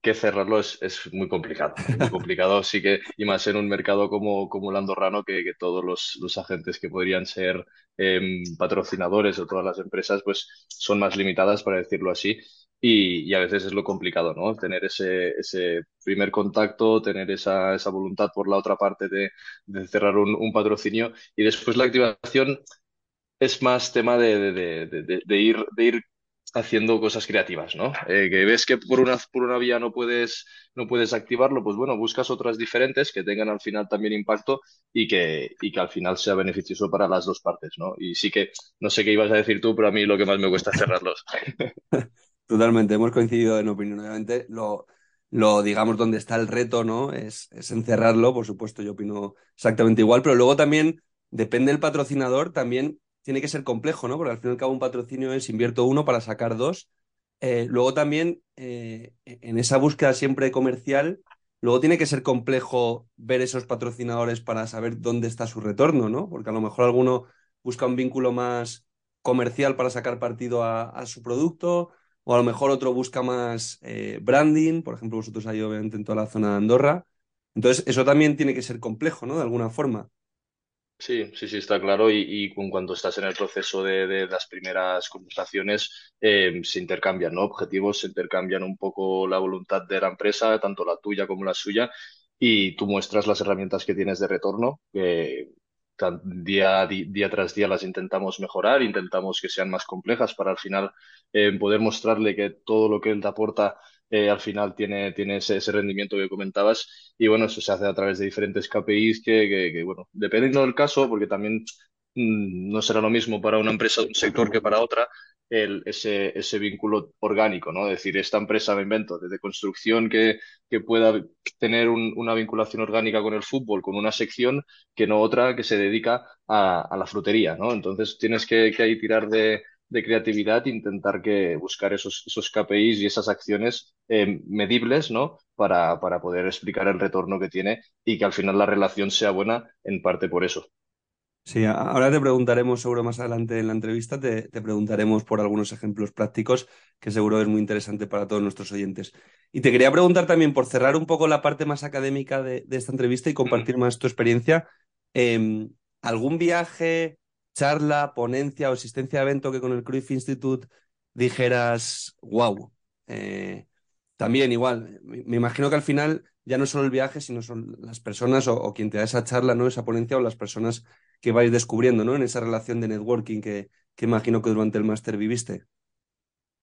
que 0.02 0.14
cerrarlo 0.14 0.61
es, 0.61 0.79
es 0.82 1.12
muy 1.12 1.29
complicado, 1.29 1.75
muy 1.99 2.08
complicado, 2.11 2.62
sí 2.62 2.81
que, 2.82 3.00
y 3.17 3.25
más 3.25 3.47
en 3.47 3.56
un 3.56 3.69
mercado 3.69 4.08
como, 4.08 4.49
como 4.49 4.70
el 4.70 4.76
andorrano, 4.76 5.25
que, 5.25 5.43
todos 5.58 5.85
los, 5.85 6.19
los 6.20 6.38
agentes 6.38 6.79
que 6.81 6.88
podrían 6.88 7.26
ser 7.26 7.64
em, 7.97 8.43
patrocinadores 8.58 9.38
o 9.38 9.47
todas 9.47 9.64
las 9.64 9.79
empresas, 9.79 10.23
pues 10.25 10.67
son 10.69 10.99
más 10.99 11.17
limitadas, 11.17 11.62
para 11.62 11.79
decirlo 11.79 12.11
así, 12.11 12.38
y, 12.81 13.23
y 13.31 13.35
a 13.35 13.41
veces 13.41 13.64
es 13.67 13.73
lo 13.75 13.85
complicado, 13.85 14.35
¿no? 14.35 14.55
Tener 14.56 14.85
ese, 14.85 15.31
ese 15.31 15.82
primer 16.05 16.31
contacto, 16.31 17.03
tener 17.03 17.31
esa, 17.31 17.75
esa 17.75 17.91
voluntad 17.91 18.31
por 18.35 18.49
la 18.49 18.56
otra 18.56 18.76
parte 18.76 19.08
de, 19.08 19.31
cerrar 19.88 20.17
un, 20.17 20.53
patrocinio, 20.53 21.12
y 21.37 21.44
después 21.44 21.76
la 21.76 21.85
activación 21.85 22.58
es 23.41 23.62
más 23.62 23.93
tema 23.93 24.19
de, 24.19 24.53
de 25.26 25.37
ir 25.87 26.03
haciendo 26.55 27.00
cosas 27.00 27.26
creativas, 27.26 27.76
¿no? 27.76 27.93
Eh, 28.08 28.29
que 28.31 28.44
ves 28.44 28.67
que 28.67 28.79
por 28.79 29.00
una, 29.00 29.17
por 29.32 29.43
una 29.44 29.58
vía 29.58 29.79
no 29.79 29.93
puedes, 29.93 30.47
no 30.75 30.87
puedes 30.87 31.12
activarlo, 31.12 31.62
pues 31.62 31.76
bueno, 31.76 31.97
buscas 31.97 32.31
otras 32.31 32.58
diferentes 32.58 33.12
que 33.12 33.23
tengan 33.25 33.49
al 33.49 33.61
final 33.61 33.88
también 33.88 34.12
impacto 34.14 34.61
y 34.93 35.06
que, 35.08 35.50
y 35.61 35.70
que 35.73 35.81
al 35.81 35.88
final 35.88 36.17
sea 36.19 36.35
beneficioso 36.35 36.91
para 36.91 37.08
las 37.08 37.25
dos 37.26 37.41
partes, 37.41 37.73
¿no? 37.79 37.94
Y 37.99 38.14
sí 38.14 38.31
que, 38.31 38.50
no 38.81 38.91
sé 38.91 39.05
qué 39.05 39.12
ibas 39.12 39.31
a 39.31 39.35
decir 39.37 39.61
tú, 39.61 39.75
pero 39.76 39.88
a 39.88 39.93
mí 39.93 40.05
lo 40.06 40.19
que 40.19 40.26
más 40.26 40.38
me 40.38 40.49
cuesta 40.50 40.70
es 40.73 40.79
cerrarlos. 40.79 41.25
Totalmente, 42.47 42.94
hemos 42.94 43.12
coincidido 43.12 43.58
en 43.61 43.69
opinión. 43.69 44.00
Obviamente, 44.00 44.46
lo, 44.49 44.87
lo 45.31 45.62
digamos, 45.62 45.96
donde 45.96 46.19
está 46.19 46.37
el 46.37 46.49
reto, 46.49 46.85
¿no? 46.85 47.12
Es, 47.12 47.49
es 47.53 47.70
encerrarlo, 47.70 48.35
por 48.35 48.44
supuesto, 48.46 48.82
yo 48.82 48.93
opino 48.93 49.35
exactamente 49.55 50.03
igual, 50.03 50.23
pero 50.23 50.35
luego 50.35 50.56
también, 50.56 51.03
depende 51.31 51.70
del 51.73 51.81
patrocinador, 51.81 52.53
también 52.53 52.99
tiene 53.22 53.40
que 53.40 53.49
ser 53.49 53.64
complejo, 53.64 54.08
¿no? 54.08 54.17
Porque 54.17 54.32
al 54.32 54.38
fin 54.38 54.50
y 54.50 54.52
al 54.52 54.56
cabo 54.58 54.72
un 54.72 54.78
patrocinio 54.78 55.32
es 55.32 55.49
invierto 55.49 55.84
uno 55.84 56.05
para 56.05 56.20
sacar 56.20 56.56
dos. 56.56 56.90
Eh, 57.40 57.67
luego 57.69 57.94
también, 57.94 58.43
eh, 58.56 59.14
en 59.25 59.58
esa 59.58 59.78
búsqueda 59.78 60.12
siempre 60.14 60.50
comercial, 60.50 61.20
luego 61.61 61.81
tiene 61.81 61.99
que 61.99 62.06
ser 62.06 62.22
complejo 62.22 63.08
ver 63.17 63.40
esos 63.40 63.67
patrocinadores 63.67 64.40
para 64.40 64.67
saber 64.67 65.00
dónde 65.00 65.28
está 65.28 65.46
su 65.46 65.61
retorno, 65.61 66.08
¿no? 66.08 66.28
Porque 66.28 66.50
a 66.50 66.52
lo 66.52 66.61
mejor 66.61 66.84
alguno 66.84 67.25
busca 67.62 67.87
un 67.87 67.96
vínculo 67.96 68.32
más 68.32 68.87
comercial 69.22 69.76
para 69.76 69.90
sacar 69.90 70.19
partido 70.19 70.64
a, 70.64 71.05
su 71.06 71.22
producto 71.22 71.90
o 72.25 72.34
a 72.34 72.38
lo 72.38 72.44
mejor 72.44 72.70
otro 72.70 72.93
busca 72.93 73.22
más 73.22 73.78
eh, 73.82 74.19
branding, 74.22 74.82
por 74.82 74.94
ejemplo, 74.94 75.19
vosotros 75.19 75.46
ahí 75.46 75.61
obviamente 75.61 75.96
en 75.96 76.05
toda 76.05 76.17
la 76.17 76.26
zona 76.26 76.50
de 76.50 76.56
Andorra. 76.56 77.06
Entonces, 77.55 77.84
eso 77.87 78.05
también 78.05 78.37
tiene 78.37 78.55
que 78.55 78.62
ser 78.62 78.81
complejo, 78.81 79.26
¿no? 79.26 79.37
De 79.37 79.43
alguna 79.43 79.70
forma. 79.70 80.10
Sí, 81.01 81.31
sí, 81.35 81.49
sí, 81.49 81.57
está 81.57 81.81
claro. 81.81 82.11
Y, 82.11 82.53
cuando 82.55 82.93
estás 82.93 83.17
en 83.19 83.25
el 83.25 83.35
proceso 83.35 83.83
de, 83.83 84.27
las 84.27 84.47
primeras 84.47 85.09
conversaciones, 85.09 86.13
eh, 86.21 86.61
se 86.63 86.79
intercambian, 86.79 87.35
¿no? 87.35 87.45
Objetivos, 87.45 88.01
se 88.01 88.09
intercambian 88.09 88.63
un 88.63 88.77
poco 88.77 89.27
la 89.27 89.39
voluntad 89.39 89.83
de 89.89 89.99
la 90.01 90.09
empresa, 90.09 90.61
tanto 90.61 90.85
la 90.85 90.99
tuya 90.99 91.27
como 91.27 91.45
la 91.45 91.55
suya, 91.55 91.91
y 92.39 92.77
tú 92.77 92.87
muestras 92.87 93.27
las 93.27 93.41
herramientas 93.41 93.87
que 93.87 93.95
tienes 93.95 94.19
de 94.19 94.29
retorno, 94.29 94.81
que 94.93 95.49
día, 96.25 96.87
día 96.87 97.31
tras 97.31 97.55
día 97.55 97.69
las 97.69 97.83
intentamos 97.83 98.41
mejorar, 98.41 98.83
intentamos 98.83 99.41
que 99.41 99.49
sean 99.49 99.71
más 99.71 99.85
complejas 99.85 100.35
para 100.35 100.51
al 100.53 100.59
final 100.59 100.93
eh, 101.33 101.53
poder 101.59 101.81
mostrarle 101.81 102.35
que 102.37 102.51
todo 102.51 102.89
lo 102.89 103.01
que 103.01 103.11
él 103.11 103.21
te 103.21 103.29
aporta 103.29 103.77
eh, 104.10 104.29
al 104.31 104.40
final 104.40 104.74
tiene, 104.74 105.12
tiene 105.12 105.36
ese, 105.38 105.56
ese 105.58 105.72
rendimiento 105.72 106.17
que 106.17 106.29
comentabas 106.29 107.14
y 107.19 107.29
bueno, 107.29 107.46
eso 107.46 107.60
se 107.60 107.72
hace 107.72 107.86
a 107.86 107.94
través 107.94 108.19
de 108.19 108.24
diferentes 108.26 108.69
KPIs 108.69 109.22
que, 109.24 109.48
que, 109.72 109.82
bueno, 109.84 110.08
dependiendo 110.12 110.60
del 110.62 110.74
caso, 110.74 111.08
porque 111.08 111.26
también 111.26 111.64
mm, 112.14 112.70
no 112.72 112.82
será 112.82 113.00
lo 113.00 113.10
mismo 113.10 113.40
para 113.40 113.58
una 113.58 113.70
empresa 113.70 114.02
de 114.02 114.08
un 114.08 114.14
sector 114.14 114.50
que 114.50 114.60
para 114.60 114.81
otra, 114.81 115.08
el, 115.48 115.82
ese, 115.84 116.38
ese 116.38 116.58
vínculo 116.58 117.12
orgánico, 117.20 117.72
¿no? 117.72 117.86
Es 117.86 117.93
decir, 117.98 118.17
esta 118.17 118.38
empresa, 118.38 118.74
me 118.76 118.82
invento, 118.82 119.19
desde 119.19 119.38
construcción 119.40 120.08
que, 120.08 120.38
que 120.69 120.81
pueda 120.81 121.20
tener 121.58 121.88
un- 121.88 122.12
una 122.17 122.34
vinculación 122.34 122.82
orgánica 122.82 123.20
con 123.22 123.34
el 123.34 123.43
fútbol, 123.43 123.82
con 123.82 123.96
una 123.96 124.12
sección, 124.12 124.62
que 124.94 125.06
no 125.06 125.20
otra 125.20 125.56
que 125.56 125.64
se 125.64 125.76
dedica 125.76 126.24
a, 126.46 126.82
a 126.82 126.96
la 126.96 127.06
frutería, 127.06 127.56
¿no? 127.56 127.72
Entonces 127.72 128.17
tienes 128.19 128.46
que, 128.46 128.72
que 128.76 128.82
ahí 128.82 128.98
tirar 128.98 129.29
de, 129.29 129.62
de 129.91 130.05
creatividad, 130.05 130.65
intentar 130.67 131.23
que 131.23 131.56
buscar 131.56 131.93
esos, 131.93 132.25
esos 132.27 132.51
KPIs 132.51 133.01
y 133.01 133.06
esas 133.06 133.29
acciones 133.29 133.94
eh, 134.09 134.41
medibles, 134.47 135.11
¿no? 135.11 135.39
Para, 135.56 136.01
para 136.01 136.20
poder 136.20 136.47
explicar 136.47 136.89
el 136.89 137.01
retorno 137.01 137.39
que 137.41 137.49
tiene 137.51 137.82
y 138.05 138.19
que 138.19 138.25
al 138.25 138.32
final 138.32 138.59
la 138.59 138.67
relación 138.67 139.11
sea 139.11 139.31
buena 139.32 139.69
en 139.85 140.03
parte 140.03 140.29
por 140.29 140.44
eso. 140.44 140.67
Sí, 141.44 141.65
ahora 141.67 142.11
te 142.13 142.20
preguntaremos, 142.20 142.81
seguro 142.82 143.05
más 143.05 143.20
adelante 143.20 143.59
en 143.59 143.69
la 143.69 143.75
entrevista, 143.75 144.20
te, 144.20 144.49
te 144.49 144.63
preguntaremos 144.63 145.25
por 145.25 145.41
algunos 145.41 145.73
ejemplos 145.73 146.13
prácticos 146.13 146.69
que 147.01 147.11
seguro 147.13 147.43
es 147.43 147.49
muy 147.49 147.61
interesante 147.61 148.06
para 148.09 148.29
todos 148.29 148.43
nuestros 148.43 148.73
oyentes. 148.73 149.13
Y 149.53 149.61
te 149.63 149.73
quería 149.73 149.93
preguntar 149.93 150.27
también, 150.27 150.55
por 150.55 150.67
cerrar 150.67 150.97
un 150.97 151.06
poco 151.06 151.29
la 151.29 151.43
parte 151.43 151.67
más 151.67 151.85
académica 151.85 152.43
de, 152.43 152.65
de 152.69 152.79
esta 152.79 152.93
entrevista 152.93 153.31
y 153.31 153.35
compartir 153.35 153.79
más 153.79 153.99
tu 153.99 154.06
experiencia, 154.06 154.69
em, 155.15 155.70
¿algún 156.03 156.39
viaje, 156.39 157.19
charla, 157.55 158.15
ponencia 158.15 158.71
o 158.71 158.75
asistencia 158.75 159.21
a 159.21 159.23
evento 159.23 159.53
que 159.53 159.61
con 159.61 159.73
el 159.73 159.85
Cruyff 159.85 160.11
Institute 160.11 160.69
dijeras, 161.15 162.17
wow? 162.23 162.73
también 164.17 164.53
igual, 164.53 165.01
me, 165.03 165.37
imagino 165.37 165.71
que 165.71 165.77
al 165.77 165.83
final 165.83 166.25
ya 166.45 166.59
no 166.59 166.67
solo 166.67 166.85
el 166.85 166.91
viaje, 166.91 167.21
sino 167.21 167.43
son 167.43 167.77
las 167.81 168.01
personas 168.01 168.49
o, 168.49 168.73
quien 168.75 168.91
te 168.91 168.99
da 168.99 169.05
esa 169.05 169.25
charla, 169.25 169.55
¿no? 169.55 169.67
Esa 169.67 169.85
ponencia 169.85 170.17
o 170.17 170.21
las 170.21 170.37
personas 170.37 170.85
que 171.21 171.33
vais 171.33 171.51
descubriendo, 171.51 172.05
¿no? 172.05 172.15
En 172.15 172.23
esa 172.23 172.41
relación 172.41 172.81
de 172.81 172.89
networking 172.89 173.41
que, 173.41 173.71
que 173.95 174.05
imagino 174.05 174.43
que 174.43 174.51
durante 174.51 174.79
el 174.79 174.85
máster 174.85 175.17
viviste. 175.17 175.65